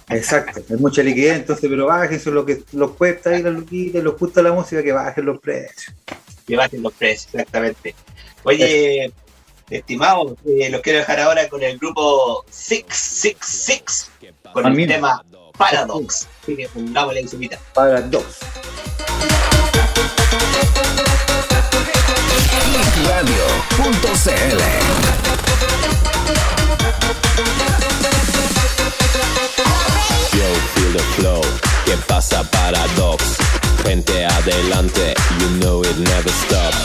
Exacto, 0.08 0.62
hay 0.70 0.76
mucha 0.76 1.02
liquidez, 1.02 1.36
entonces, 1.36 1.68
pero 1.68 1.86
bajen 1.86 2.16
eso 2.16 2.30
es 2.30 2.34
lo 2.34 2.46
que 2.46 2.62
los 2.72 2.92
cuesta 2.92 3.30
ahí 3.30 3.42
la 3.42 3.50
luquita, 3.50 3.98
los 3.98 4.16
gusta 4.16 4.40
la 4.40 4.52
música, 4.52 4.82
que 4.82 4.92
bajen 4.92 5.24
los 5.24 5.40
precios. 5.40 5.94
que 6.46 6.56
bajen 6.56 6.82
los 6.82 6.92
precios, 6.92 7.34
exactamente. 7.34 7.94
Oye, 8.44 9.12
estimados, 9.68 10.34
eh, 10.46 10.70
los 10.70 10.80
quiero 10.80 11.00
dejar 11.00 11.18
ahora 11.18 11.48
con 11.48 11.60
el 11.62 11.76
grupo 11.78 12.44
666, 12.50 14.10
con 14.52 14.66
el 14.66 14.86
tema 14.86 15.24
Paradox. 15.58 16.28
Así 16.42 16.56
que 16.56 16.68
pongámosle 16.68 17.20
en 17.20 17.28
su 17.28 17.38
mitad. 17.38 17.58
Para 17.74 18.00
dos. 18.02 18.38
Radio.cl 23.08 24.62
Yo, 30.46 30.54
feel 30.54 30.92
the 30.92 31.02
flow. 31.16 31.40
¿Qué 31.84 31.96
pasa, 32.06 32.44
Paradox? 32.44 33.36
Gente 33.82 34.24
adelante, 34.24 35.14
you 35.40 35.48
know 35.58 35.82
it 35.82 35.98
never 35.98 36.30
stops. 36.30 36.78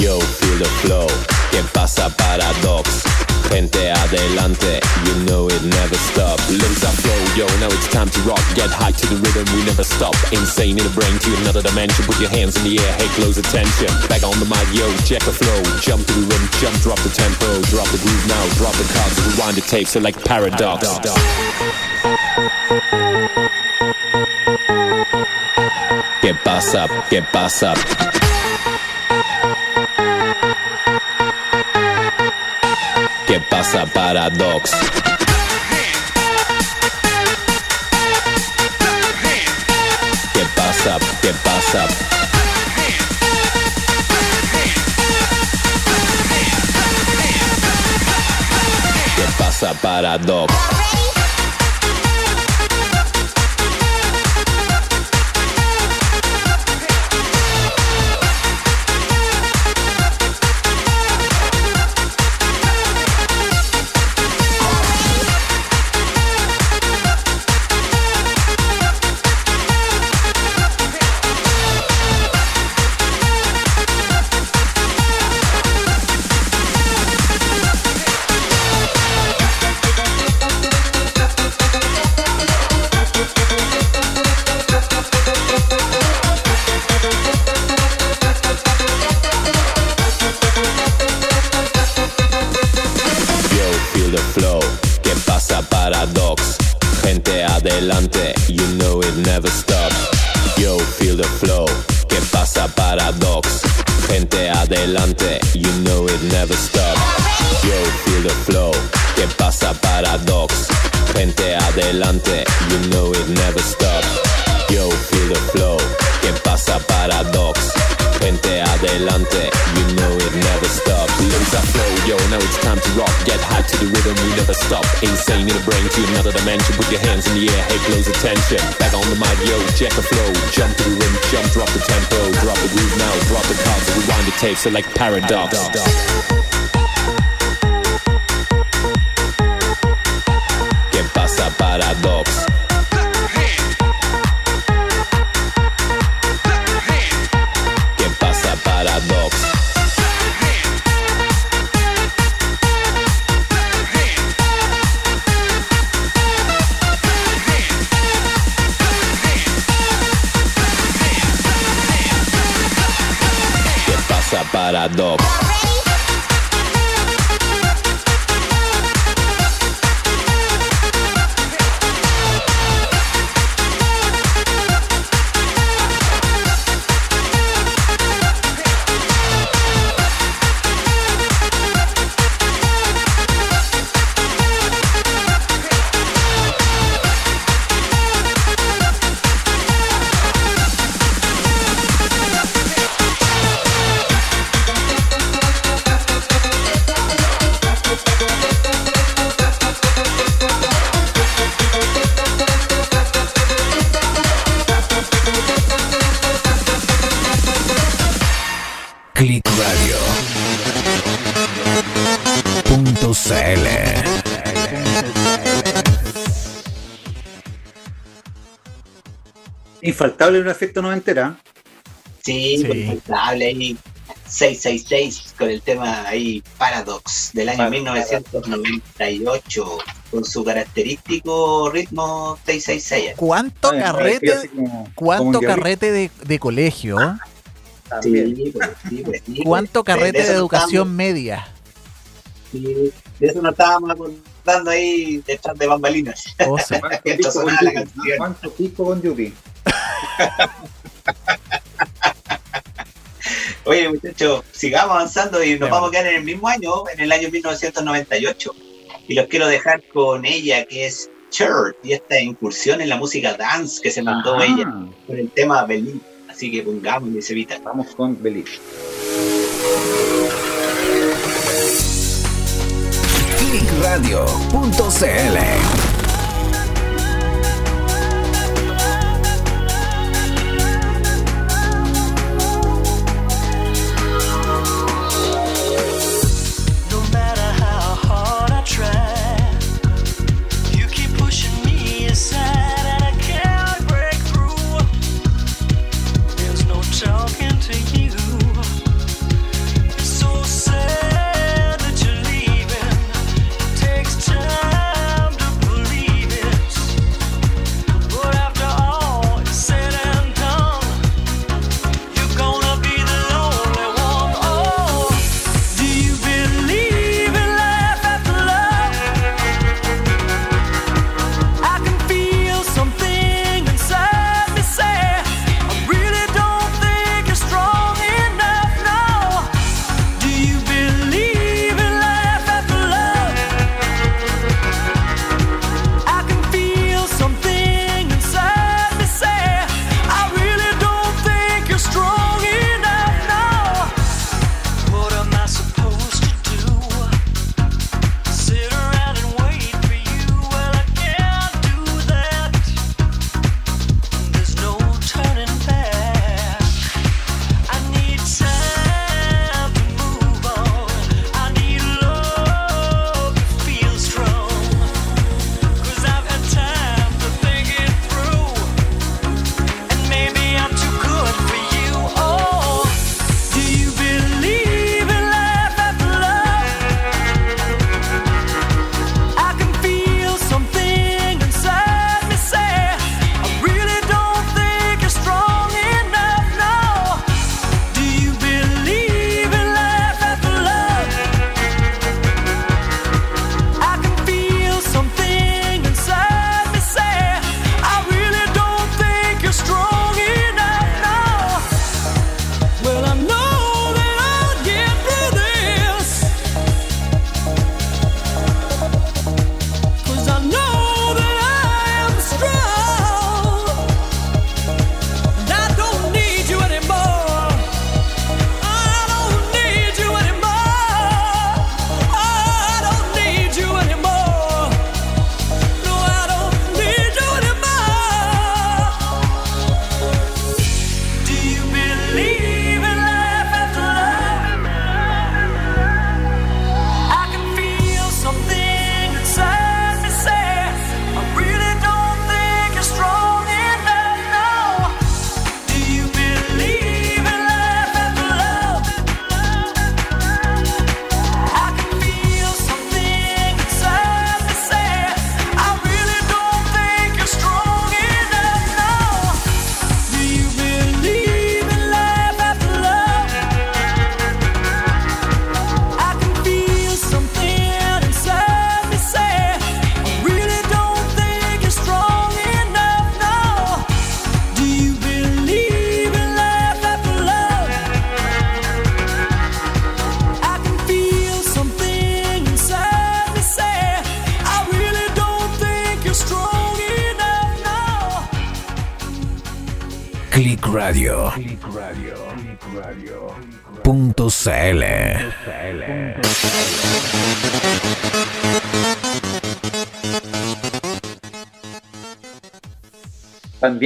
Yo, 0.00 0.18
feel 0.18 0.58
the 0.58 0.68
flow. 0.82 1.06
¿Qué 1.52 1.62
pasa, 1.72 2.10
Paradox? 2.16 3.04
Gente 3.48 3.92
adelante, 3.92 4.80
you 5.04 5.14
know 5.26 5.46
it 5.46 5.62
never 5.62 5.96
stops. 6.10 6.50
Limbs 6.50 6.82
are 6.82 6.96
flow, 6.98 7.20
yo, 7.36 7.46
now 7.60 7.68
it's 7.68 7.86
time 7.92 8.10
to 8.10 8.20
rock. 8.22 8.42
Get 8.56 8.70
high 8.70 8.90
to 8.90 9.06
the 9.06 9.16
rhythm, 9.22 9.46
we 9.54 9.62
never 9.64 9.84
stop. 9.84 10.16
Insane 10.32 10.76
in 10.76 10.82
the 10.82 10.90
brain 10.90 11.16
to 11.20 11.30
another 11.42 11.62
dimension. 11.62 12.04
Put 12.06 12.18
your 12.18 12.30
hands 12.30 12.56
in 12.56 12.64
the 12.64 12.82
air, 12.82 12.92
hey, 12.98 13.06
close 13.14 13.38
attention. 13.38 13.86
Back 14.08 14.24
on 14.24 14.34
the 14.40 14.46
mic, 14.50 14.66
yo, 14.74 14.90
check 15.06 15.22
the 15.22 15.30
flow. 15.30 15.62
Jump 15.78 16.04
to 16.06 16.12
the 16.12 16.26
rhythm, 16.26 16.48
jump, 16.58 16.74
drop 16.82 16.98
the 17.06 17.10
tempo. 17.14 17.46
Drop 17.70 17.86
the 17.94 18.02
groove 18.02 18.26
now, 18.26 18.42
drop 18.58 18.74
the 18.74 18.88
cards, 18.98 19.14
rewind 19.30 19.56
the 19.56 19.62
tape, 19.62 19.86
select 19.86 20.24
Paradox. 20.26 20.82
¿Qué 26.26 26.34
pasa? 26.34 26.88
¿Qué 27.08 27.22
pasa? 27.22 27.72
¿Qué 33.28 33.38
pasa, 33.38 33.86
Paradox? 33.86 34.72
¿Qué 40.32 40.44
pasa? 40.56 40.98
¿Qué 41.22 41.32
pasa? 41.44 41.86
¿Qué 49.14 49.26
pasa, 49.38 49.74
Paradox? 49.74 50.52
Insane 125.86 126.04
in 126.04 126.14
the 126.14 126.22
brain 126.22 126.26
to 126.26 126.26
another 126.26 126.32
dimension. 126.32 126.74
Put 126.74 126.90
your 126.90 127.00
hands 127.00 127.26
in 127.28 127.34
the 127.38 127.46
air, 127.46 127.62
hey, 127.64 127.78
close 127.86 128.08
attention. 128.08 128.58
Back 128.78 128.94
on 128.94 129.06
the 129.08 129.16
mic, 129.16 129.38
yo, 129.46 129.58
check 129.78 129.92
the 129.94 130.02
flow. 130.02 130.32
Jump 130.50 130.76
to 130.76 130.82
the 130.82 130.96
rhythm, 130.98 131.22
jump, 131.30 131.46
drop 131.52 131.68
the 131.70 131.78
tempo. 131.78 132.18
Drop 132.42 132.58
the 132.58 132.68
groove 132.74 132.96
now, 132.98 133.12
drop 133.30 133.44
the 133.46 133.54
cards, 133.62 133.86
rewind 133.94 134.26
the 134.26 134.34
tape, 134.38 134.56
select 134.56 134.94
paradox. 134.96 135.70
¿Qué 140.90 141.02
pasa, 141.14 141.50
paradox? 141.56 142.45
¿Qué 164.28 164.36
pasa, 164.36 164.50
paradox? 164.50 165.55
Infaltable 220.00 220.40
un 220.40 220.48
efecto 220.48 220.82
noventera. 220.82 221.38
Sí, 222.22 222.58
Sí. 222.58 222.64
pues, 222.66 222.78
infaltable 222.80 223.46
ahí. 223.46 223.76
666 224.28 225.34
con 225.38 225.48
el 225.48 225.62
tema 225.62 226.06
ahí 226.06 226.42
Paradox 226.58 227.30
del 227.32 227.48
año 227.48 227.58
Paradox. 227.58 227.78
1998. 227.80 229.78
con 230.10 230.24
su 230.24 230.44
característico 230.44 231.70
ritmo 231.70 232.36
666. 232.44 233.14
¿Cuánto 233.16 233.70
Ay, 233.70 233.80
carrete, 233.80 234.50
como- 234.54 234.88
cuánto 234.94 235.40
carrete 235.40 235.90
de, 235.92 236.10
de 236.26 236.38
colegio? 236.38 237.00
¿eh? 237.00 237.14
También. 237.88 238.36
Sí, 238.36 238.50
pues, 238.52 238.68
sí, 238.88 239.02
pues, 239.04 239.22
sí, 239.24 239.42
¿Cuánto 239.44 239.82
pues. 239.84 239.96
carrete 239.96 240.22
de, 240.24 240.32
educación 240.32 240.94
media? 240.94 241.48
de 242.52 242.92
eso 243.20 243.40
nos 243.42 243.52
estábamos 243.52 243.90
acordando 243.90 244.70
ahí 244.70 245.22
detrás 245.26 245.56
de 245.58 245.66
bambalinas. 245.66 246.24
¿Cuánto 248.18 248.50
pico 248.52 248.84
con 248.84 249.00
Yupi? 249.02 249.32
Oye, 253.64 253.88
muchachos, 253.88 254.44
sigamos 254.52 254.94
avanzando 254.94 255.42
y 255.42 255.58
nos 255.58 255.70
vamos 255.70 255.88
a 255.88 255.92
quedar 255.92 256.06
en 256.06 256.16
el 256.16 256.24
mismo 256.24 256.48
año, 256.48 256.70
en 256.92 257.00
el 257.00 257.10
año 257.10 257.30
1998. 257.30 258.54
Y 259.08 259.14
los 259.14 259.26
quiero 259.26 259.48
dejar 259.48 259.82
con 259.92 260.24
ella, 260.24 260.64
que 260.66 260.86
es 260.86 261.10
Cher, 261.30 261.76
y 261.82 261.92
esta 261.92 262.20
incursión 262.20 262.80
en 262.80 262.88
la 262.88 262.96
música 262.96 263.34
dance 263.34 263.80
que 263.82 263.90
se 263.90 264.02
mandó 264.02 264.36
Ajá. 264.36 264.44
ella 264.44 264.72
con 265.06 265.18
el 265.18 265.30
tema 265.30 265.64
Belín. 265.64 266.00
Así 266.28 266.50
que 266.50 266.62
pongámosle 266.62 267.18
ese 267.18 267.34
vita. 267.34 267.58
Vamos 267.64 267.94
con 267.94 268.20
Belis. 268.22 268.60
Clickradio.cl 273.38 275.95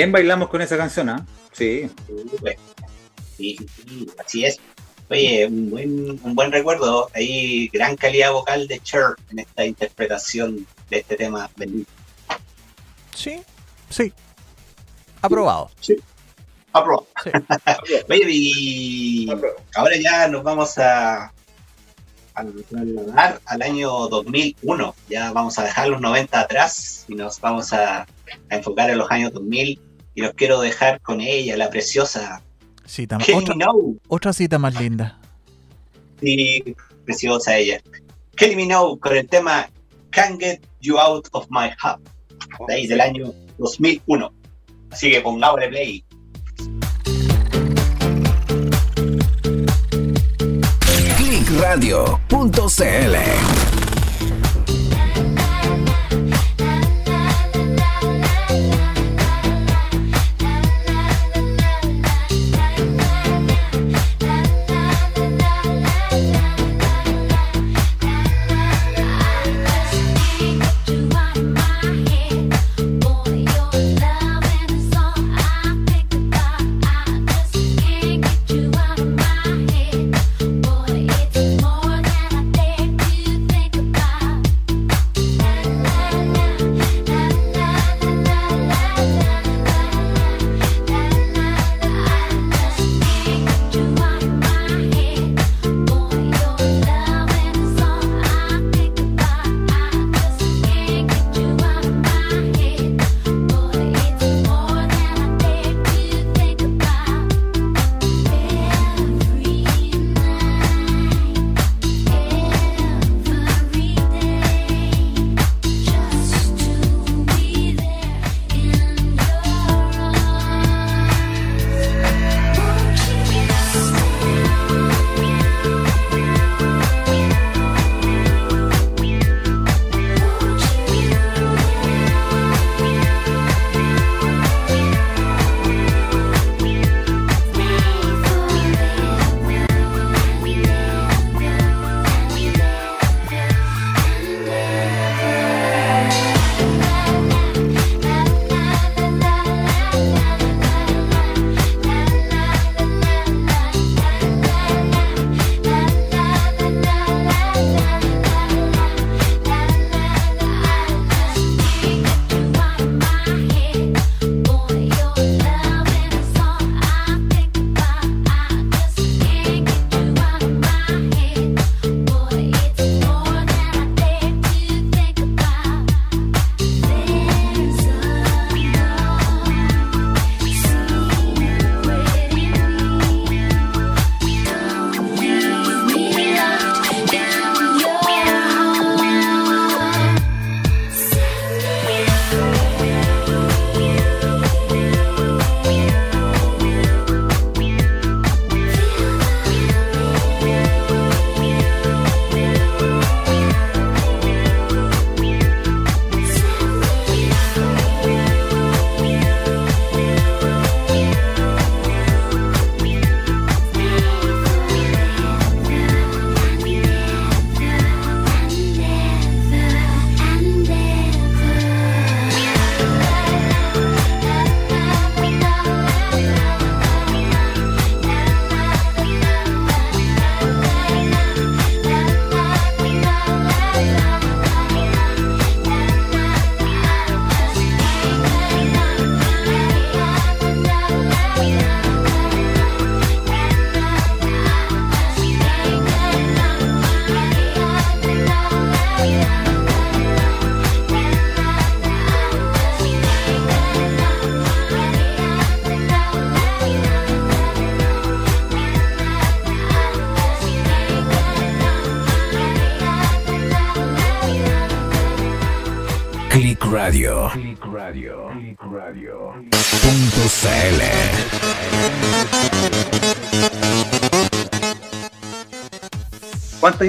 También 0.00 0.12
bailamos 0.12 0.48
con 0.48 0.62
esa 0.62 0.78
canción, 0.78 1.10
¿ah? 1.10 1.26
Sí. 1.52 1.90
Sí, 3.36 3.54
sí, 3.58 3.66
sí, 3.86 4.10
así 4.18 4.44
es. 4.46 4.58
Oye, 5.10 5.44
un 5.44 5.68
buen, 5.68 6.10
un 6.22 6.34
buen 6.34 6.50
recuerdo. 6.50 7.10
Ahí, 7.12 7.68
gran 7.68 7.96
calidad 7.96 8.32
vocal 8.32 8.66
de 8.66 8.80
Cher 8.80 9.16
en 9.30 9.40
esta 9.40 9.66
interpretación 9.66 10.66
de 10.88 11.00
este 11.00 11.16
tema 11.16 11.50
bendito. 11.54 11.90
Sí, 13.14 13.42
sí. 13.90 14.10
Aprobado. 15.20 15.70
Aprobado. 16.72 17.06
Sí. 17.22 17.30
Oye, 18.08 18.24
y 18.30 19.30
ahora 19.74 19.96
ya 20.02 20.28
nos 20.28 20.42
vamos 20.42 20.78
a, 20.78 21.24
a 21.26 22.44
trasladar 22.70 23.38
al 23.44 23.60
año 23.60 24.08
2001. 24.08 24.94
Ya 25.10 25.30
vamos 25.32 25.58
a 25.58 25.64
dejar 25.64 25.88
los 25.88 26.00
90 26.00 26.40
atrás 26.40 27.04
y 27.06 27.16
nos 27.16 27.38
vamos 27.38 27.74
a, 27.74 28.00
a 28.00 28.06
enfocar 28.48 28.88
en 28.88 28.96
los 28.96 29.10
años 29.10 29.30
2000. 29.34 29.89
Y 30.14 30.22
los 30.22 30.34
quiero 30.34 30.60
dejar 30.60 31.00
con 31.00 31.20
ella, 31.20 31.56
la 31.56 31.70
preciosa 31.70 32.42
Cita 32.90 33.18
otra, 33.18 33.54
otra 34.08 34.32
cita 34.32 34.58
más 34.58 34.74
linda. 34.74 35.16
Sí, 36.20 36.74
preciosa 37.04 37.56
ella. 37.56 37.80
Kelly 38.34 38.56
Minogue 38.56 38.98
con 38.98 39.16
el 39.16 39.28
tema 39.28 39.70
Can't 40.10 40.40
Get 40.40 40.60
You 40.80 40.98
Out 40.98 41.28
of 41.30 41.46
My 41.50 41.70
Heart. 41.80 42.00
De 42.66 42.74
ahí, 42.74 42.88
del 42.88 43.00
año 43.00 43.32
2001. 43.58 44.32
Así 44.90 45.12
que 45.12 45.20
pongámosle 45.20 45.68
play. 45.68 46.04
clickradio.cl 51.16 53.69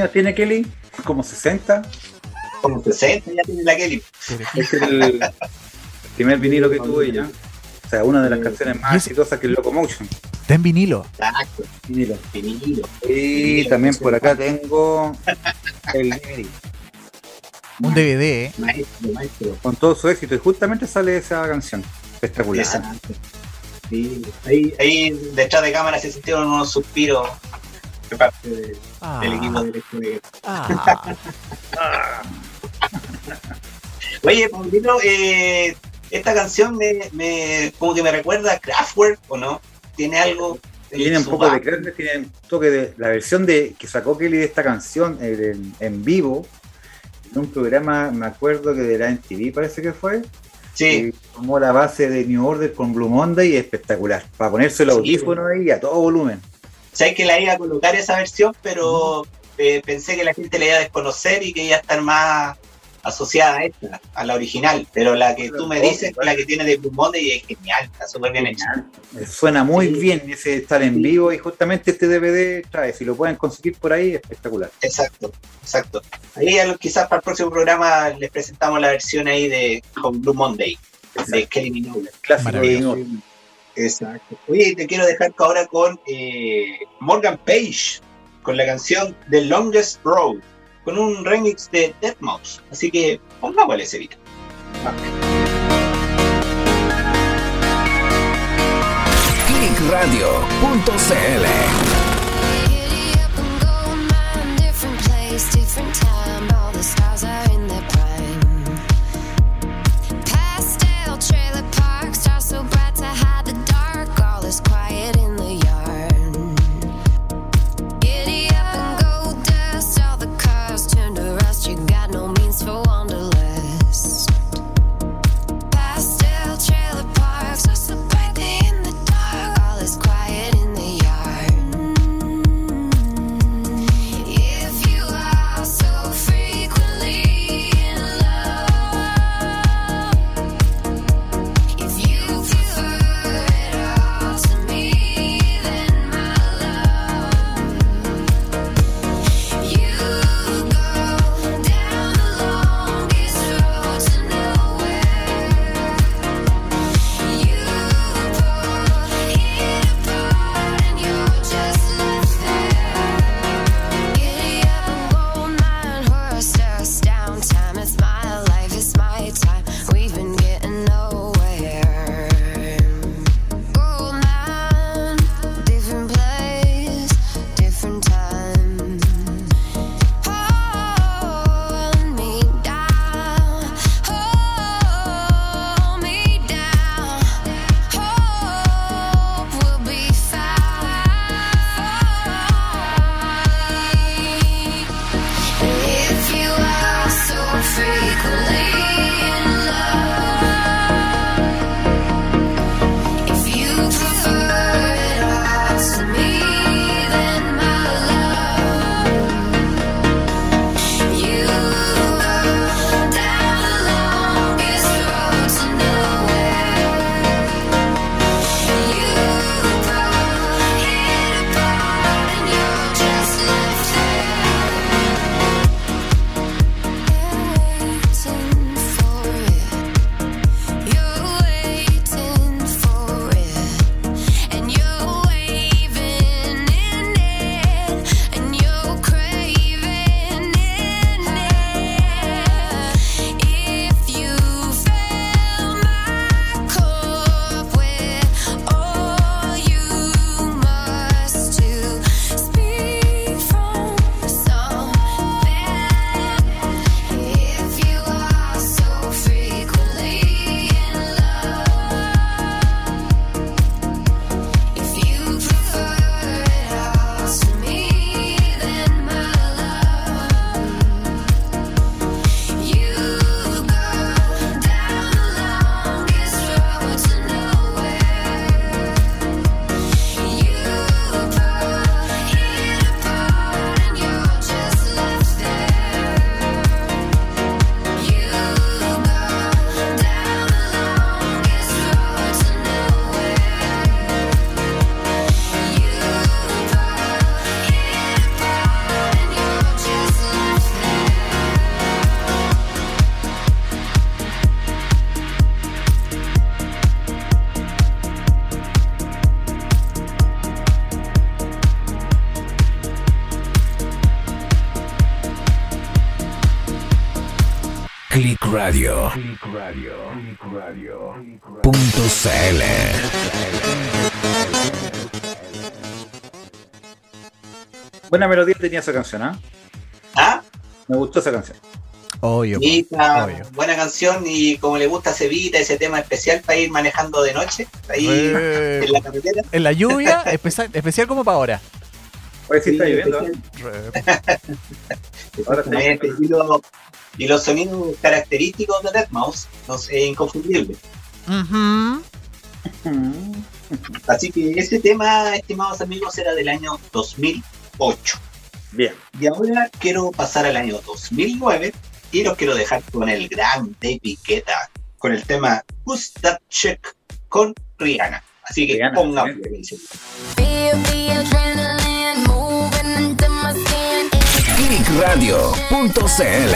años 0.01 0.13
tiene 0.13 0.33
Kelly? 0.33 0.67
¿Como 1.03 1.23
60? 1.23 1.81
Como 2.61 2.83
60 2.83 3.31
ya 3.31 3.41
tiene 3.43 3.63
la 3.63 3.75
Kelly. 3.75 4.03
Es 4.55 4.73
el 4.73 5.21
primer 6.15 6.39
vinilo 6.39 6.69
que 6.69 6.77
tuvo 6.77 7.01
ella. 7.01 7.29
O 7.85 7.89
sea, 7.89 8.03
una 8.03 8.23
de 8.23 8.29
las 8.29 8.39
canciones 8.39 8.79
más 8.79 8.95
exitosas 8.95 9.39
que 9.39 9.47
es 9.47 9.53
Locomotion. 9.53 10.07
Está 10.41 10.55
en 10.55 10.63
vinilo. 10.63 11.05
Exacto. 11.13 11.63
Vinilo. 11.87 12.17
Vinilo. 12.33 12.87
Y 13.07 13.67
también 13.67 13.95
por 13.95 14.15
acá 14.15 14.35
tengo 14.35 15.15
el 15.93 16.09
DVD. 16.09 16.45
Un 17.79 17.93
DVD, 17.93 18.21
¿eh? 18.21 18.53
Maestro, 18.57 19.11
maestro. 19.11 19.57
Con 19.61 19.75
todo 19.75 19.95
su 19.95 20.07
éxito. 20.07 20.35
Y 20.35 20.37
justamente 20.37 20.87
sale 20.87 21.17
esa 21.17 21.47
canción. 21.47 21.83
Espectacular. 22.13 22.65
Exacto. 22.65 23.09
Sí, 23.89 24.21
ahí, 24.45 24.73
ahí 24.79 25.09
detrás 25.35 25.63
de 25.63 25.73
cámara 25.73 25.99
se 25.99 26.11
sintieron 26.11 26.47
unos 26.47 26.71
suspiros 26.71 27.27
de 28.11 28.17
parte 28.17 28.49
de- 28.49 28.77
Ah. 28.99 29.19
del 29.23 29.33
equipo 29.33 29.63
de 29.63 29.69
Electro 29.69 29.99
Vega. 29.99 30.19
Ah. 30.43 32.21
Oye, 34.23 34.49
Paulino, 34.49 34.97
eh, 35.03 35.75
esta 36.11 36.33
canción 36.33 36.77
me, 36.77 37.09
me- 37.13 37.73
como 37.79 37.93
que 37.95 38.03
me 38.03 38.11
recuerda 38.11 38.53
a 38.53 38.59
Kraftwerk, 38.59 39.19
¿o 39.29 39.37
no? 39.37 39.61
Tiene 39.95 40.19
algo 40.19 40.59
Tiene 40.89 41.17
un 41.17 41.25
poco 41.25 41.49
de 41.49 41.61
carne, 41.61 41.91
tiene 41.91 42.17
un 42.19 42.31
toque 42.47 42.69
de 42.69 42.93
la 42.97 43.07
versión 43.09 43.45
de 43.45 43.75
que 43.79 43.87
sacó 43.87 44.17
Kelly 44.17 44.37
de 44.37 44.43
esta 44.45 44.61
canción 44.63 45.17
en, 45.21 45.43
en- 45.43 45.73
en 45.79 46.03
vivo, 46.03 46.45
en 47.31 47.39
un 47.39 47.51
programa, 47.51 48.11
me 48.11 48.25
acuerdo 48.25 48.73
que 48.75 48.81
de 48.81 48.97
la 48.97 49.09
MTV 49.09 49.53
parece 49.53 49.81
que 49.81 49.93
fue. 49.93 50.21
Sí. 50.73 50.85
que 50.85 51.13
tomó 51.35 51.59
la 51.59 51.73
base 51.73 52.09
de 52.09 52.23
New 52.25 52.47
Order 52.47 52.73
con 52.73 52.93
Blue 52.93 53.09
Monday 53.09 53.51
y 53.53 53.57
espectacular. 53.57 54.23
Para 54.37 54.51
ponerse 54.51 54.83
el 54.83 54.89
Sí. 54.91 54.95
audífono 54.97 55.45
ahí 55.47 55.69
a 55.69 55.79
todo 55.81 55.95
volumen. 55.95 56.41
Sabes 56.93 57.15
que 57.15 57.25
la 57.25 57.39
iba 57.39 57.53
a 57.53 57.57
colocar 57.57 57.95
esa 57.95 58.17
versión, 58.17 58.55
pero 58.61 59.25
eh, 59.57 59.81
pensé 59.85 60.15
que 60.15 60.23
la 60.23 60.33
gente 60.33 60.59
la 60.59 60.65
iba 60.65 60.75
a 60.75 60.79
desconocer 60.79 61.43
y 61.43 61.53
que 61.53 61.63
iba 61.65 61.77
a 61.77 61.79
estar 61.79 62.01
más 62.01 62.57
asociada 63.03 63.57
a 63.57 63.63
esta, 63.65 63.99
a 64.13 64.23
la 64.25 64.35
original. 64.35 64.85
Pero 64.93 65.15
la 65.15 65.35
que 65.35 65.49
tú 65.49 65.65
me 65.67 65.81
dices, 65.81 66.11
la 66.21 66.35
que 66.35 66.45
tiene 66.45 66.63
de 66.65 66.77
Blue 66.77 66.91
Monday, 66.91 67.31
es 67.31 67.47
genial, 67.47 67.85
está 67.91 68.07
súper 68.07 68.31
bien 68.31 68.45
hecha. 68.45 68.85
Eh, 69.19 69.25
Suena 69.25 69.63
muy 69.63 69.87
bien 69.87 70.21
ese 70.29 70.57
estar 70.57 70.83
en 70.83 71.01
vivo 71.01 71.31
y 71.33 71.37
justamente 71.39 71.91
este 71.91 72.07
DVD 72.07 72.61
trae, 72.69 72.93
si 72.93 73.03
lo 73.05 73.15
pueden 73.15 73.37
conseguir 73.37 73.75
por 73.77 73.93
ahí, 73.93 74.13
espectacular. 74.13 74.69
Exacto, 74.81 75.31
exacto. 75.63 76.01
Ahí 76.35 76.59
a 76.59 76.65
lo- 76.65 76.77
quizás 76.77 77.07
para 77.07 77.17
el 77.19 77.23
próximo 77.23 77.49
programa 77.49 78.09
les 78.09 78.29
presentamos 78.29 78.79
la 78.79 78.89
versión 78.91 79.27
ahí 79.27 79.47
de 79.47 79.83
con 79.99 80.21
Blue 80.21 80.33
Monday 80.35 80.77
de 81.27 81.47
Kelly 81.47 81.71
Minogue. 81.71 82.09
Clásico 82.21 82.51
Exacto. 83.75 84.37
Oye, 84.47 84.73
te 84.75 84.87
quiero 84.87 85.05
dejar 85.05 85.33
ahora 85.37 85.67
con 85.67 85.99
eh, 86.07 86.79
Morgan 86.99 87.37
Page, 87.45 87.99
con 88.43 88.57
la 88.57 88.65
canción 88.65 89.15
The 89.29 89.45
Longest 89.45 90.01
Road, 90.03 90.37
con 90.83 90.97
un 90.97 91.23
remix 91.25 91.69
de 91.71 91.93
Deadmau5. 92.01 92.61
Así 92.71 92.91
que 92.91 93.19
pongámosle 93.39 93.83
ese 93.83 93.99
beat. 93.99 94.15
clickradio.cl 99.47 101.90
Radio. 318.71 319.11
Buena 328.09 328.29
melodía 328.29 328.55
tenía 328.57 328.79
esa 328.79 328.93
canción, 328.93 329.23
¿ah? 329.23 329.37
¿Ah? 330.15 330.41
Me 330.87 330.95
gustó 330.95 331.19
esa 331.19 331.33
canción. 331.33 331.57
Obvio, 332.21 332.59
buena 333.51 333.75
canción 333.75 334.23
y 334.25 334.57
como 334.57 334.77
le 334.77 334.87
gusta 334.87 335.09
a 335.09 335.13
Cevita 335.13 335.57
ese 335.57 335.77
tema 335.77 335.99
especial 335.99 336.39
para 336.39 336.57
ir 336.57 336.71
manejando 336.71 337.23
de 337.23 337.33
noche, 337.33 337.67
ahí 337.89 338.07
eh, 338.07 338.85
en 338.85 338.91
la 338.93 339.01
carretera. 339.01 339.41
En 339.51 339.63
la 339.63 339.73
lluvia, 339.73 340.21
especial 340.25 341.07
como 341.07 341.25
para 341.25 341.35
ahora. 341.35 341.61
Hoy 342.51 342.59
sí 342.61 342.71
está 342.71 342.83
lloviendo. 342.83 343.21
y, 346.19 346.27
los, 346.27 346.61
y 347.17 347.27
los 347.27 347.43
sonidos 347.43 347.95
característicos 348.01 348.83
de 348.83 348.91
Death 348.91 349.09
Mouse 349.11 349.47
es 349.69 349.89
inconfundible. 350.05 350.75
Así 354.07 354.31
que 354.31 354.51
este 354.59 354.81
tema, 354.81 355.33
estimados 355.33 355.79
amigos, 355.79 356.17
era 356.17 356.33
del 356.33 356.49
año 356.49 356.77
2008. 356.91 358.19
Bien. 358.73 358.93
Y 359.17 359.27
ahora 359.27 359.69
quiero 359.79 360.11
pasar 360.11 360.45
al 360.45 360.57
año 360.57 360.81
2009 360.85 361.73
y 362.11 362.23
los 362.23 362.35
quiero 362.35 362.53
dejar 362.53 362.83
con 362.91 363.07
el 363.07 363.29
gran 363.29 363.73
David 363.79 364.17
con 364.97 365.13
el 365.13 365.23
tema 365.23 365.63
Who's 365.85 366.11
That 366.15 366.39
Check 366.49 366.97
con 367.29 367.53
Rihanna. 367.77 368.21
Así 368.43 368.67
que 368.67 368.77
pongan 368.93 369.39
radio.cl. 374.99 376.55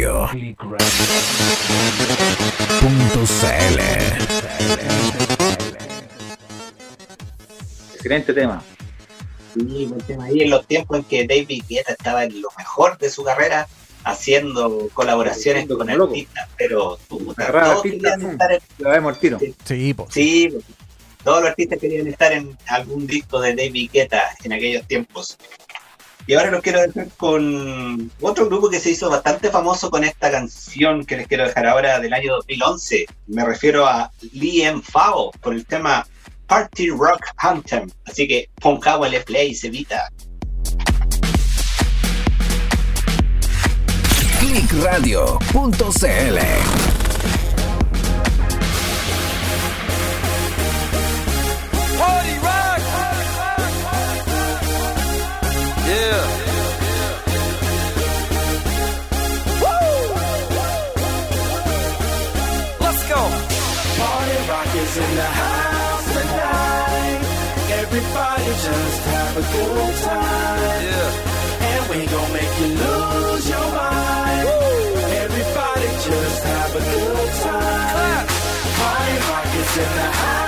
Radio. 0.00 0.30
Excelente 7.94 8.32
tema. 8.32 8.62
Sí, 9.52 9.86
buen 9.86 10.00
tema. 10.06 10.30
Y 10.30 10.42
en 10.42 10.50
los 10.50 10.66
tiempos 10.66 10.98
en 10.98 11.04
que 11.04 11.26
David 11.26 11.64
Guetta 11.68 11.92
estaba 11.92 12.24
en 12.24 12.40
lo 12.40 12.48
mejor 12.56 12.96
de 12.98 13.10
su 13.10 13.24
carrera, 13.24 13.68
haciendo 14.04 14.88
colaboraciones 14.94 15.66
con 15.66 15.90
artistas, 15.90 16.48
pero 16.56 16.98
tú, 17.08 17.34
todos 17.34 17.82
querían 17.82 18.22
estar. 18.22 18.62
Lo 18.78 18.90
vemos 18.90 19.14
el 19.14 19.20
tiro. 19.20 19.38
Sí, 20.08 20.48
todos 21.22 21.42
los 21.42 21.50
artistas 21.50 21.78
querían 21.78 22.06
estar 22.06 22.32
en 22.32 22.56
algún 22.68 23.06
disco 23.06 23.38
de 23.40 23.54
David 23.54 23.90
Guetta 23.92 24.22
en 24.44 24.54
aquellos 24.54 24.86
tiempos. 24.86 25.36
Y 26.30 26.34
ahora 26.34 26.52
los 26.52 26.62
quiero 26.62 26.80
dejar 26.80 27.08
con 27.16 28.08
otro 28.20 28.46
grupo 28.46 28.70
que 28.70 28.78
se 28.78 28.90
hizo 28.90 29.10
bastante 29.10 29.50
famoso 29.50 29.90
con 29.90 30.04
esta 30.04 30.30
canción 30.30 31.04
que 31.04 31.16
les 31.16 31.26
quiero 31.26 31.44
dejar 31.44 31.66
ahora 31.66 31.98
del 31.98 32.12
año 32.12 32.34
2011. 32.34 33.06
Me 33.26 33.44
refiero 33.44 33.84
a 33.84 34.12
Liam 34.32 34.80
Fao 34.80 35.32
con 35.40 35.56
el 35.56 35.66
tema 35.66 36.06
Party 36.46 36.90
Rock 36.90 37.26
Anthem. 37.36 37.90
Así 38.04 38.28
que 38.28 38.48
pongámosle 38.60 39.22
play, 39.22 39.56
Sevita. 39.56 40.08
clickradio.cl 44.38 46.99
Yeah. 55.90 56.22
Woo! 59.62 59.90
Let's 62.84 63.02
go. 63.12 63.20
Party 63.98 64.36
rock 64.50 64.70
is 64.82 64.96
in 65.04 65.10
the 65.20 65.30
house 65.42 66.06
tonight. 66.14 67.22
Everybody 67.82 68.50
just 68.66 69.02
have 69.14 69.34
a 69.36 69.44
good 69.52 69.94
time. 70.06 70.82
Yeah. 70.86 71.70
And 71.70 71.82
we 71.90 71.98
gon' 72.06 72.32
make 72.38 72.54
you 72.60 72.68
lose 72.84 73.44
your 73.50 73.68
mind. 73.80 74.44
Woo! 74.46 74.94
Everybody 75.24 75.88
just 76.06 76.40
have 76.52 76.72
a 76.76 76.82
good 76.92 77.30
time. 77.42 77.90
Clap. 77.94 78.26
Party 78.78 79.16
rock 79.28 79.50
is 79.62 79.76
in 79.76 79.90
the 79.98 80.08
house. 80.20 80.39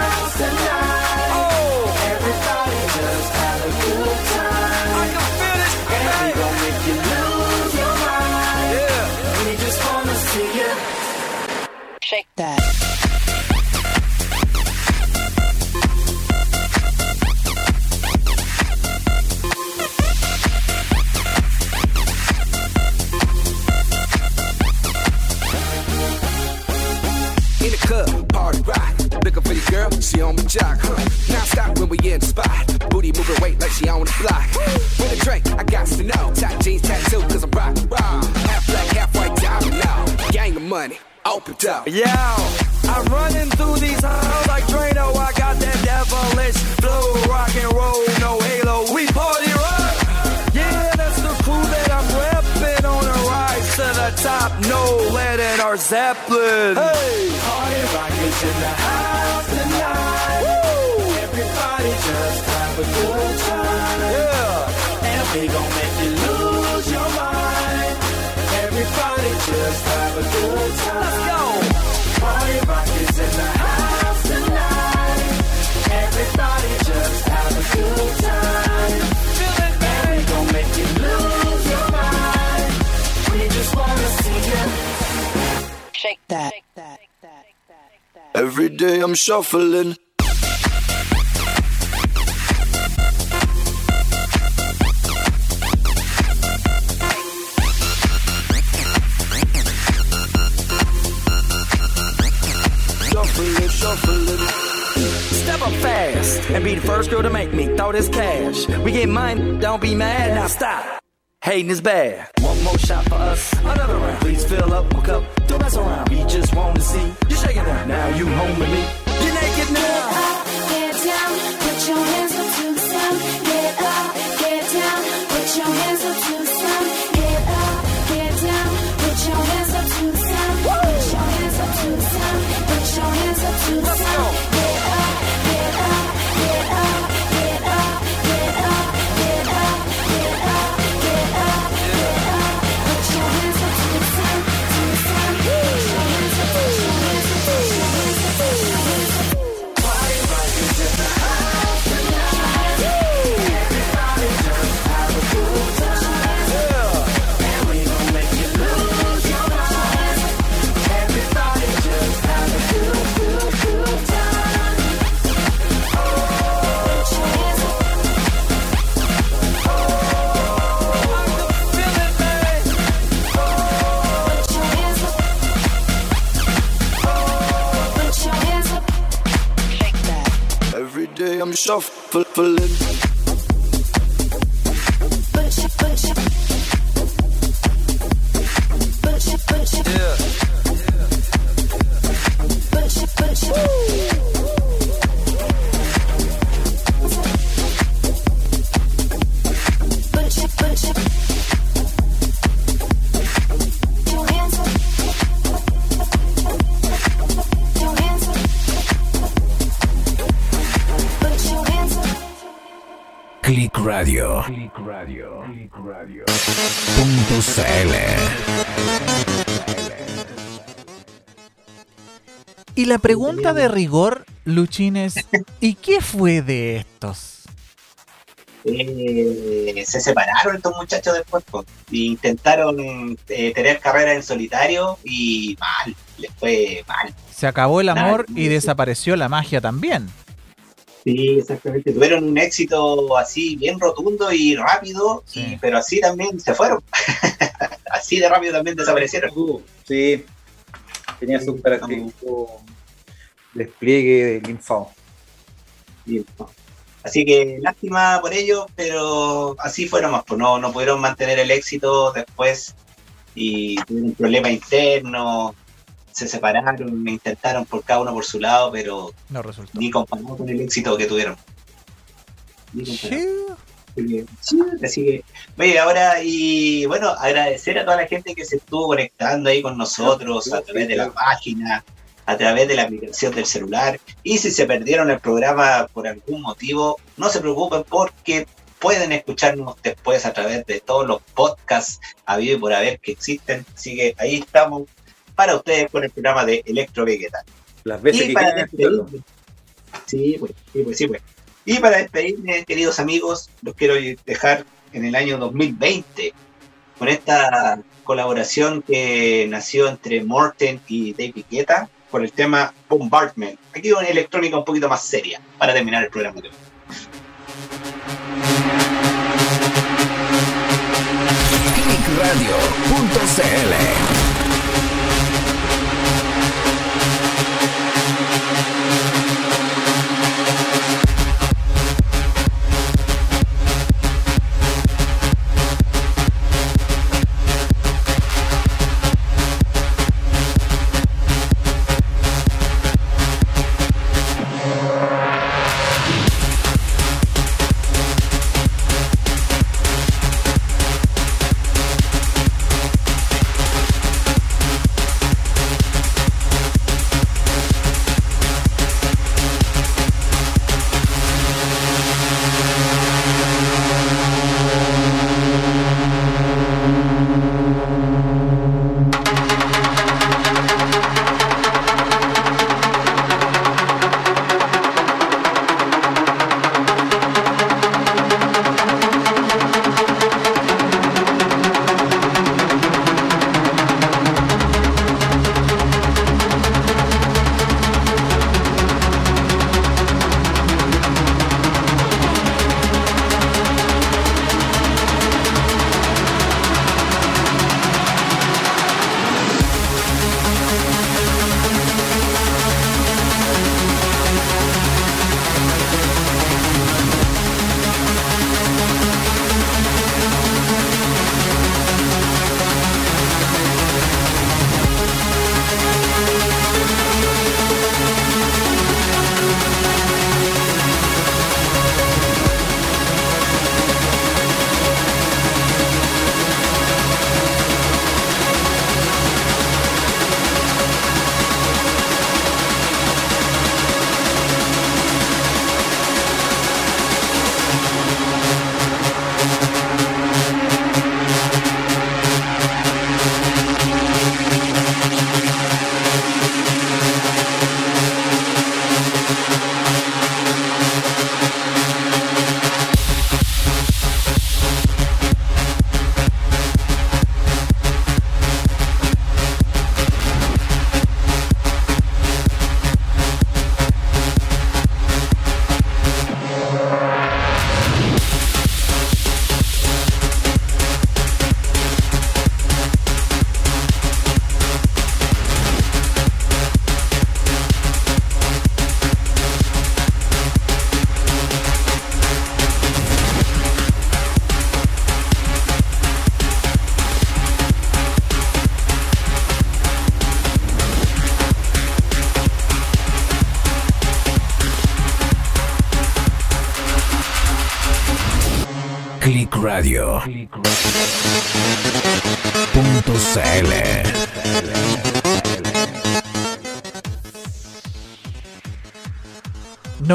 Shake 12.12 12.26
that. 12.36 12.58
In 27.62 27.70
the 27.70 27.78
club, 27.80 28.28
party 28.28 28.60
rock. 28.60 28.98
Looking 29.24 29.42
for 29.42 29.54
the 29.54 29.70
girl, 29.70 29.90
she 30.02 30.20
on 30.20 30.36
my 30.36 30.42
jock. 30.42 30.80
Huh. 30.82 31.32
Now 31.32 31.44
stop 31.44 31.78
when 31.78 31.88
we 31.88 31.96
in 32.04 32.20
the 32.20 32.26
spot. 32.26 32.90
Booty 32.90 33.12
moving 33.16 33.40
weight 33.40 33.58
like 33.58 33.70
she 33.70 33.88
on 33.88 34.04
the 34.04 34.14
block. 34.20 34.54
With 34.54 34.81
up. 41.64 41.86
Yo, 41.86 42.04
I'm 42.04 43.04
running 43.06 43.50
through 43.50 43.76
these 43.76 44.02
halls 44.02 44.46
like 44.48 44.64
Drano. 44.64 45.14
I 45.14 45.32
got 45.32 45.56
that 45.60 45.78
devilish 45.84 46.56
flow, 46.80 47.14
rock 47.30 47.54
and 47.54 47.72
roll, 47.72 48.02
no 48.18 48.40
halo. 48.40 48.92
We 48.94 49.06
party 49.06 49.52
rock. 49.52 49.94
Yeah, 50.54 50.90
that's 50.96 51.20
the 51.22 51.34
crew 51.44 51.62
that 51.62 51.88
I'm 51.92 52.08
repping 52.18 52.84
on 52.84 53.04
a 53.04 53.18
rise 53.30 53.68
to 53.76 53.86
the 53.94 54.10
top. 54.22 54.50
No 54.66 54.82
lead 55.14 55.40
in 55.40 55.60
our 55.60 55.76
Zeppelin. 55.76 56.74
Hey, 56.74 57.30
party 57.46 57.82
rock 57.94 58.14
is 58.26 58.42
in 58.42 58.56
the 58.58 58.74
house 58.82 59.46
tonight. 59.46 60.42
Everybody 61.22 61.92
just 62.08 62.42
have 62.50 62.78
a 62.78 62.86
good 62.96 63.38
time. 63.46 64.00
Yeah, 64.16 65.10
and 65.12 65.24
we 65.34 65.46
gon' 65.46 65.70
make 65.78 65.96
your 66.02 66.42
mind. 66.50 66.61
Everybody 68.82 69.30
just 69.46 69.84
have 69.84 70.14
a 70.18 70.22
good 70.22 70.72
time. 70.82 71.00
Let's 71.02 71.20
go. 71.30 71.40
Party 72.20 72.56
rock 72.66 72.88
is 73.02 73.18
in 73.24 73.32
the 73.40 73.50
house 73.62 74.22
tonight. 74.26 75.22
Everybody 76.02 76.72
just 76.90 77.28
have 77.28 77.52
a 77.52 77.64
good 77.74 78.12
time. 78.26 79.00
Feel 79.38 79.58
it, 79.66 79.74
man. 79.82 80.02
We 80.10 80.16
gon' 80.30 80.46
make 80.56 80.72
you 80.80 80.88
lose 81.04 81.64
your 81.72 81.86
mind. 81.94 82.72
We 83.30 83.40
just 83.56 83.72
wanna 83.76 84.08
see 84.18 84.40
you. 84.50 84.64
Shake 85.92 86.22
that. 86.26 86.52
Every 88.34 88.68
day 88.68 89.00
I'm 89.00 89.14
shuffling. 89.14 89.90
Shuffling, 89.92 89.96
and 106.54 106.64
be 106.64 106.74
the 106.74 106.80
first 106.80 107.10
girl 107.10 107.22
to 107.22 107.30
make 107.30 107.52
me 107.52 107.66
throw 107.76 107.92
this 107.92 108.08
cash. 108.08 108.68
We 108.84 108.92
get 108.92 109.08
mine, 109.08 109.58
don't 109.60 109.80
be 109.80 109.94
mad, 109.94 110.34
now 110.34 110.46
stop. 110.46 111.00
Hating 111.42 111.70
is 111.70 111.80
bad. 111.80 112.30
One 112.40 112.62
more 112.62 112.78
shot 112.78 113.04
for 113.04 113.14
us, 113.14 113.52
another 113.60 113.96
round. 113.96 114.20
Please 114.20 114.44
fill 114.44 114.72
up 114.72 114.92
my 114.92 115.04
cup, 115.04 115.24
don't 115.46 115.60
mess 115.60 115.76
around. 115.76 116.08
We 116.10 116.24
just 116.24 116.54
want 116.54 116.76
to 116.76 116.82
see 116.82 117.12
you 117.28 117.36
shaking 117.36 117.64
that. 117.64 117.88
Now 117.88 118.08
you 118.16 118.26
home 118.26 118.58
with 118.58 118.70
me. 118.70 118.84
You're 119.24 119.34
naked 119.34 119.72
now. 119.74 120.41
feeling. 182.12 183.11
Y 222.74 222.86
la 222.86 222.98
pregunta 222.98 223.52
de 223.52 223.68
rigor, 223.68 224.24
Luchín, 224.44 224.96
es: 224.96 225.14
¿y 225.60 225.74
qué 225.74 226.00
fue 226.00 226.42
de 226.42 226.76
estos? 226.78 227.42
Eh, 228.64 229.82
se 229.86 230.00
separaron 230.00 230.56
estos 230.56 230.74
muchachos 230.76 231.14
después 231.14 231.44
y 231.90 232.06
intentaron 232.12 233.18
eh, 233.28 233.52
tener 233.52 233.80
carrera 233.80 234.14
en 234.14 234.22
solitario 234.22 234.98
y 235.04 235.56
mal, 235.58 235.96
les 236.18 236.30
fue 236.34 236.84
mal. 236.86 237.12
Se 237.34 237.46
acabó 237.46 237.80
el 237.80 237.88
amor 237.88 238.26
Nada, 238.28 238.40
y 238.40 238.44
sí. 238.44 238.48
desapareció 238.48 239.16
la 239.16 239.28
magia 239.28 239.60
también. 239.60 240.08
Sí, 241.04 241.38
exactamente. 241.40 241.92
Tuvieron 241.92 242.24
un 242.24 242.38
éxito 242.38 243.16
así 243.16 243.56
bien 243.56 243.80
rotundo 243.80 244.30
y 244.32 244.54
rápido, 244.54 245.24
y- 245.34 245.56
pero 245.56 245.78
así 245.78 246.00
también 246.00 246.38
se 246.38 246.54
fueron. 246.54 246.80
así 247.90 248.20
de 248.20 248.28
rápido 248.28 248.52
también 248.52 248.76
desaparecieron. 248.76 249.30
Sí, 249.86 250.24
tenía 251.18 251.40
su 251.40 251.60
característico 251.60 252.62
despliegue 253.54 254.24
de 254.24 254.40
linfado. 254.42 254.88
Así 257.02 257.24
que 257.24 257.58
lástima 257.60 258.20
por 258.20 258.32
ello, 258.32 258.66
pero 258.76 259.56
así 259.58 259.88
fue 259.88 260.00
nomás, 260.02 260.22
pues 260.26 260.38
no, 260.38 260.58
no 260.58 260.72
pudieron 260.72 261.00
mantener 261.00 261.38
el 261.40 261.50
éxito 261.50 262.12
después 262.12 262.74
y 263.34 263.74
tuvieron 263.84 264.10
un 264.10 264.14
problema 264.14 264.50
interno, 264.50 265.54
se 266.12 266.28
separaron, 266.28 267.08
intentaron 267.08 267.64
por 267.64 267.82
cada 267.84 268.00
uno 268.00 268.12
por 268.12 268.24
su 268.24 268.38
lado, 268.40 268.70
pero 268.72 269.10
No 269.28 269.42
resultó. 269.42 269.78
ni 269.78 269.90
comparado 269.90 270.36
con 270.36 270.48
el 270.48 270.60
éxito 270.60 270.96
que 270.96 271.06
tuvieron. 271.06 271.36
Ni. 272.72 272.82
Así 272.82 274.06
que, 274.06 274.24
sí, 274.40 274.58
así 274.82 275.04
que, 275.04 275.24
oye, 275.58 275.78
ahora 275.78 276.22
y 276.22 276.86
bueno, 276.86 277.10
agradecer 277.10 277.78
a 277.78 277.84
toda 277.84 277.98
la 277.98 278.06
gente 278.06 278.34
que 278.34 278.44
se 278.46 278.56
estuvo 278.56 278.86
conectando 278.86 279.50
ahí 279.50 279.60
con 279.60 279.76
nosotros 279.76 280.50
a 280.52 280.62
través 280.62 280.88
de 280.88 280.96
la 280.96 281.10
página, 281.10 281.84
a 282.24 282.36
través 282.38 282.68
de 282.68 282.76
la 282.76 282.84
aplicación 282.84 283.34
del 283.34 283.44
celular. 283.44 284.00
Y 284.22 284.38
si 284.38 284.50
se 284.50 284.64
perdieron 284.64 285.10
el 285.10 285.20
programa 285.20 285.88
por 285.92 286.08
algún 286.08 286.40
motivo, 286.40 286.98
no 287.18 287.28
se 287.28 287.40
preocupen 287.40 287.84
porque 287.86 288.46
pueden 288.78 289.12
escucharnos 289.12 289.76
después 289.82 290.24
a 290.24 290.32
través 290.32 290.64
de 290.64 290.80
todos 290.80 291.06
los 291.06 291.20
podcasts 291.34 292.00
habido 292.24 292.56
y 292.56 292.60
por 292.60 292.72
haber 292.72 292.98
que 292.98 293.12
existen. 293.12 293.66
Así 293.74 293.94
que 293.94 294.14
ahí 294.18 294.36
estamos 294.36 294.84
para 295.34 295.56
ustedes 295.56 295.90
con 295.90 296.04
el 296.04 296.10
programa 296.10 296.44
de 296.44 296.62
Electro 296.66 297.04
Vegeta. 297.04 297.44
Las 297.84 298.00
veces 298.02 298.22
Y 298.22 298.28
que 298.28 298.32
para 298.34 298.54
despedirme, 298.54 299.20
sí, 300.06 300.36
pues, 300.38 300.52
sí, 300.72 300.82
pues, 300.82 300.96
sí, 300.98 301.06
pues. 301.08 301.22
Y 301.64 301.78
para 301.78 301.98
despedirme, 301.98 302.64
queridos 302.64 302.98
amigos, 302.98 303.50
los 303.62 303.74
quiero 303.74 303.94
dejar 304.24 304.64
en 304.92 305.04
el 305.04 305.14
año 305.14 305.38
2020 305.38 306.32
con 306.98 307.08
esta 307.08 307.80
colaboración 308.04 308.82
que 308.82 309.46
nació 309.48 309.88
entre 309.88 310.22
Morten 310.24 310.80
y 310.88 311.12
David 311.12 311.44
Guetta 311.50 311.88
con 312.10 312.22
el 312.24 312.32
tema 312.32 312.74
Bombardment. 312.88 313.58
Aquí 313.74 313.90
una 313.92 314.06
electrónica 314.06 314.58
un 314.58 314.64
poquito 314.64 314.88
más 314.88 315.02
seria 315.04 315.40
para 315.58 315.72
terminar 315.72 316.04
el 316.04 316.10
programa 316.10 316.40
de 316.40 316.48
hoy. 316.48 316.54
clickradio.cl 322.92 324.21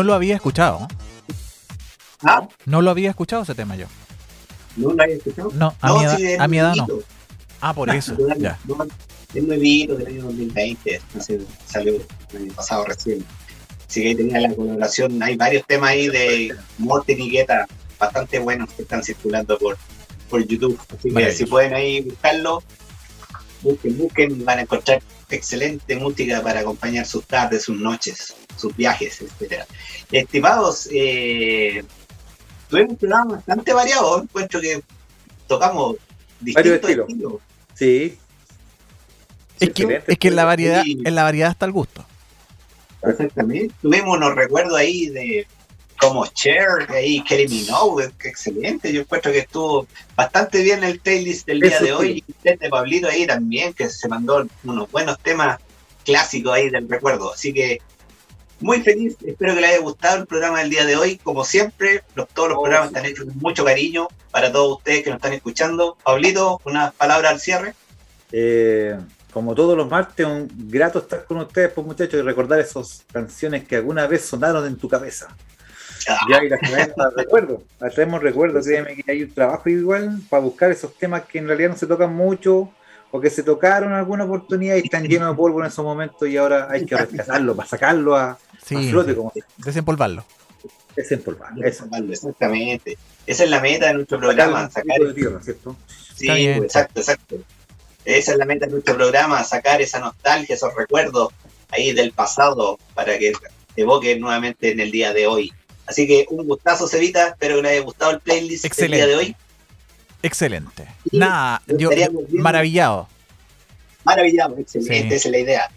lo 0.08 0.16
había 0.16 0.34
escuchado. 0.36 0.88
¿Ah? 2.24 2.48
No 2.66 2.82
lo 2.82 2.90
había 2.90 3.12
escuchado 3.12 3.44
ese 3.44 3.54
tema 3.54 3.76
yo. 3.76 3.86
¿No 4.76 4.94
lo 4.94 5.04
habéis 5.04 5.20
escuchado? 5.20 5.52
No, 5.54 5.76
a 5.82 5.94
mi 5.94 6.04
edad- 6.04 6.42
a 6.42 6.48
mi 6.48 6.58
edad 6.58 6.76
no. 6.76 6.88
Ah, 7.62 7.74
por 7.76 7.90
eso. 7.96 8.16
No, 8.18 8.36
Ya. 8.38 8.58
Es 9.36 9.44
nuevito 9.44 9.96
del 9.96 10.08
año 10.08 10.24
2020, 10.24 10.96
entonces 10.96 11.42
salió 11.68 11.96
el 12.32 12.38
año 12.42 12.54
pasado 12.54 12.86
recién. 12.86 13.24
Así 13.88 14.02
que 14.02 14.08
ahí 14.10 14.16
tenía 14.16 14.40
la 14.40 14.56
colaboración, 14.56 15.22
hay 15.22 15.36
varios 15.36 15.66
temas 15.68 15.90
ahí 15.92 16.08
de 16.08 16.56
Morten 16.78 17.20
y 17.22 17.30
Guetta 17.30 17.68
bastante 18.00 18.40
buenos 18.40 18.72
que 18.74 18.82
están 18.84 19.04
circulando 19.04 19.58
por, 19.60 19.78
por 20.30 20.46
YouTube. 20.48 20.80
Así 20.98 21.14
que 21.14 21.32
si 21.34 21.46
pueden 21.46 21.74
ahí 21.74 22.02
buscarlo, 22.02 22.64
busquen, 23.62 23.98
busquen, 23.98 24.46
van 24.46 24.60
a 24.60 24.62
encontrar 24.62 25.02
excelente 25.30 25.96
música 25.98 26.42
para 26.42 26.62
acompañar 26.62 27.06
sus 27.06 27.26
tardes, 27.26 27.64
sus 27.64 27.78
noches, 27.78 28.34
sus 28.58 28.76
viajes, 28.76 29.22
etcétera. 29.22 29.66
Estimados, 30.12 30.88
eh, 30.92 31.84
tuvimos 32.70 32.92
un 32.92 32.98
programa 32.98 33.36
bastante 33.36 33.74
variado, 33.74 34.22
encuentro 34.22 34.62
que 34.62 34.82
tocamos 35.48 35.96
distintos 36.40 36.74
estilos. 36.74 37.10
estilos. 37.10 37.34
Sí. 37.74 38.18
Es 39.60 39.70
que, 39.72 40.04
es 40.06 40.18
que 40.20 40.28
en 40.28 40.36
la 40.36 40.46
variedad, 40.46 40.84
Sí. 40.84 40.98
en 41.04 41.16
la 41.16 41.24
variedad 41.24 41.52
está 41.52 41.66
el 41.66 41.72
gusto. 41.72 42.06
Exactamente. 43.04 43.74
Tuvimos 43.82 44.18
unos 44.18 44.36
recuerdos 44.36 44.78
ahí 44.78 45.08
de 45.08 45.48
como 46.00 46.28
Cher, 46.28 46.88
de 46.88 46.98
ahí 46.98 47.24
Kelly 47.24 47.48
Minogue, 47.48 48.12
que 48.20 48.30
excelente. 48.30 48.94
Yo 48.94 49.02
encuentro 49.02 49.32
que 49.32 49.40
estuvo 49.40 49.88
bastante 50.16 50.62
bien 50.62 50.84
el 50.84 51.00
playlist 51.00 51.48
del 51.48 51.62
día 51.62 51.76
Eso 51.76 51.86
de 51.86 51.94
hoy. 51.94 52.24
Y 52.28 52.32
usted 52.32 52.60
de 52.60 52.70
Pablito 52.70 53.08
ahí 53.08 53.26
también, 53.26 53.74
que 53.74 53.90
se 53.90 54.08
mandó 54.08 54.46
unos 54.64 54.92
buenos 54.92 55.18
temas 55.20 55.60
clásicos 56.06 56.54
ahí 56.54 56.70
del 56.70 56.88
recuerdo. 56.88 57.34
Así 57.34 57.52
que 57.52 57.82
muy 58.60 58.82
feliz, 58.82 59.18
espero 59.26 59.54
que 59.56 59.62
les 59.62 59.70
haya 59.72 59.80
gustado 59.80 60.22
el 60.22 60.26
programa 60.26 60.60
del 60.60 60.70
día 60.70 60.86
de 60.86 60.96
hoy. 60.96 61.18
Como 61.18 61.44
siempre, 61.44 62.04
los, 62.16 62.28
todos 62.30 62.50
los 62.50 62.60
programas 62.60 62.90
están 62.90 63.06
hechos 63.06 63.26
con 63.26 63.38
mucho 63.38 63.64
cariño 63.64 64.08
para 64.32 64.52
todos 64.52 64.78
ustedes 64.78 65.04
que 65.04 65.10
nos 65.10 65.18
están 65.18 65.34
escuchando. 65.34 65.98
Pablito, 66.04 66.60
unas 66.66 66.94
palabras 66.94 67.34
al 67.34 67.40
cierre. 67.40 67.74
Eh, 68.32 68.98
como 69.32 69.54
todos 69.54 69.78
los 69.78 69.90
martes, 69.90 70.26
un 70.26 70.50
grato 70.70 71.00
estar 71.00 71.26
con 71.26 71.38
ustedes, 71.38 71.72
pues 71.72 71.86
muchachos, 71.86 72.20
y 72.20 72.24
recordar 72.24 72.60
esas 72.60 73.06
canciones 73.12 73.68
que 73.68 73.76
alguna 73.76 74.08
vez 74.08 74.26
sonaron 74.26 74.66
en 74.66 74.78
tu 74.78 74.90
cabeza. 74.90 75.28
Ya, 76.30 76.44
y 76.44 76.50
las 76.50 76.60
traemos 76.62 77.14
recuerdo, 77.16 77.64
las 77.80 77.94
traemos 77.94 78.22
recuerdo, 78.22 78.62
créeme 78.62 78.96
que 78.96 79.12
hay 79.12 79.24
un 79.24 79.34
trabajo 79.34 79.70
igual 79.70 80.22
para 80.30 80.42
buscar 80.42 80.72
esos 80.72 80.96
temas 80.96 81.24
que 81.26 81.40
en 81.40 81.48
realidad 81.48 81.70
no 81.70 81.76
se 81.76 81.86
tocan 81.86 82.16
mucho 82.16 82.72
o 83.12 83.20
que 83.20 83.30
se 83.30 83.44
tocaron 83.44 83.92
en 83.92 83.98
alguna 83.98 84.24
oportunidad 84.24 84.76
y 84.76 84.80
están 84.86 85.04
llenos 85.04 85.30
de 85.30 85.36
polvo 85.36 85.60
en 85.62 85.68
esos 85.68 85.84
momentos 85.84 86.28
y 86.28 86.38
ahora 86.38 86.68
hay 86.70 86.86
que 86.86 86.96
rescatarlo 86.96 87.56
para 87.56 87.68
sacarlo 87.68 88.16
a, 88.16 88.38
a 88.76 88.82
Sí, 88.82 88.90
flote, 88.90 89.16
como 89.16 89.32
se 89.34 89.42
desempolvarlo. 89.58 90.26
desempolvar. 90.96 91.52
Eso. 91.64 91.86
Exactamente. 92.10 92.98
Esa 93.26 93.44
es 93.44 93.50
la 93.50 93.62
meta 93.62 93.88
de 93.88 93.94
nuestro 93.94 94.20
programa, 94.20 94.70
Sacar 94.70 95.00
de 95.00 95.14
tierra, 95.14 95.40
¿cierto? 95.44 95.76
Sí, 96.16 96.30
exacto, 96.48 97.00
exacto. 97.02 97.36
Esa 98.06 98.32
es 98.32 98.38
la 98.38 98.46
meta 98.46 98.66
de 98.66 98.72
nuestro 98.72 98.96
programa, 98.96 99.44
sacar 99.44 99.82
esa 99.82 100.00
nostalgia, 100.00 100.56
esos 100.56 100.74
recuerdos 100.76 101.30
ahí 101.70 101.92
del 101.94 102.14
pasado 102.14 102.80
para 102.96 103.18
que 103.20 103.34
evoquen 103.76 104.20
nuevamente 104.22 104.72
en 104.72 104.80
el 104.80 104.92
día 104.92 105.14
de 105.14 105.28
hoy. 105.28 105.54
Así 105.86 106.08
que 106.08 106.26
un 106.30 106.46
gustazo, 106.48 106.88
Cevita. 106.88 107.28
Espero 107.30 107.58
que 107.58 107.62
les 107.64 107.72
haya 107.74 107.82
gustado 107.82 108.12
el 108.12 108.20
playlist 108.22 108.66
del 108.78 108.92
día 108.92 109.08
de 109.08 109.16
hoy. 109.16 109.36
Excelente. 110.24 110.88
Nada, 111.12 111.62
yo 111.68 111.90
maravillado. 112.32 113.08
Maravillado, 114.04 114.58
excelente, 114.58 115.10
Sí. 115.10 115.16
esa 115.16 115.28
es 115.28 115.32
la 115.32 115.38
idea. 115.38 115.72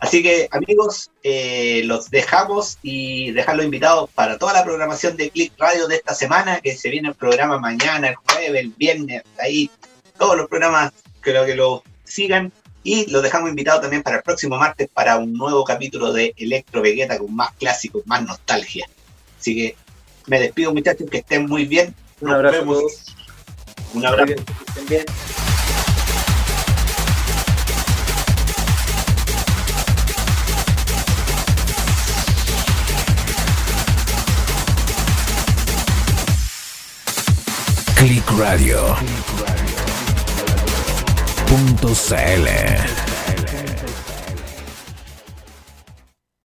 Así 0.00 0.22
que, 0.22 0.48
amigos, 0.50 1.10
eh, 1.22 1.82
los 1.84 2.10
dejamos 2.10 2.78
y 2.82 3.30
dejarlos 3.32 3.64
invitados 3.64 4.10
para 4.14 4.36
toda 4.38 4.52
la 4.52 4.64
programación 4.64 5.16
de 5.16 5.30
Click 5.30 5.52
Radio 5.58 5.86
de 5.86 5.96
esta 5.96 6.14
semana, 6.14 6.60
que 6.60 6.76
se 6.76 6.90
viene 6.90 7.08
el 7.08 7.14
programa 7.14 7.58
mañana, 7.58 8.08
el 8.08 8.16
jueves, 8.16 8.60
el 8.60 8.70
viernes, 8.76 9.22
ahí, 9.40 9.70
todos 10.18 10.36
los 10.36 10.48
programas, 10.48 10.92
creo 11.20 11.46
que 11.46 11.54
lo 11.54 11.82
sigan. 12.04 12.52
Y 12.82 13.10
los 13.10 13.22
dejamos 13.22 13.48
invitados 13.48 13.80
también 13.80 14.02
para 14.02 14.16
el 14.18 14.22
próximo 14.22 14.58
martes 14.58 14.90
para 14.92 15.16
un 15.16 15.32
nuevo 15.32 15.64
capítulo 15.64 16.12
de 16.12 16.34
Electro 16.36 16.82
Vegeta 16.82 17.16
con 17.18 17.34
más 17.34 17.54
clásicos, 17.54 18.02
más 18.06 18.22
nostalgia. 18.22 18.86
Así 19.40 19.54
que 19.54 19.76
me 20.26 20.38
despido, 20.38 20.74
muchachos, 20.74 21.08
que 21.10 21.18
estén 21.18 21.46
muy 21.46 21.64
bien. 21.64 21.94
Un 22.20 22.28
Nos 22.28 22.36
abrazo 22.36 22.56
a 22.56 22.60
vemos. 22.60 22.78
todos. 22.78 23.16
Un 23.94 24.04
abrazo. 24.04 24.34
Que 24.34 24.42
estén 24.68 24.86
bien. 24.86 25.04
Click 38.04 38.30
Radio. 38.36 38.94
Punto 41.46 41.94
CL. 41.94 43.13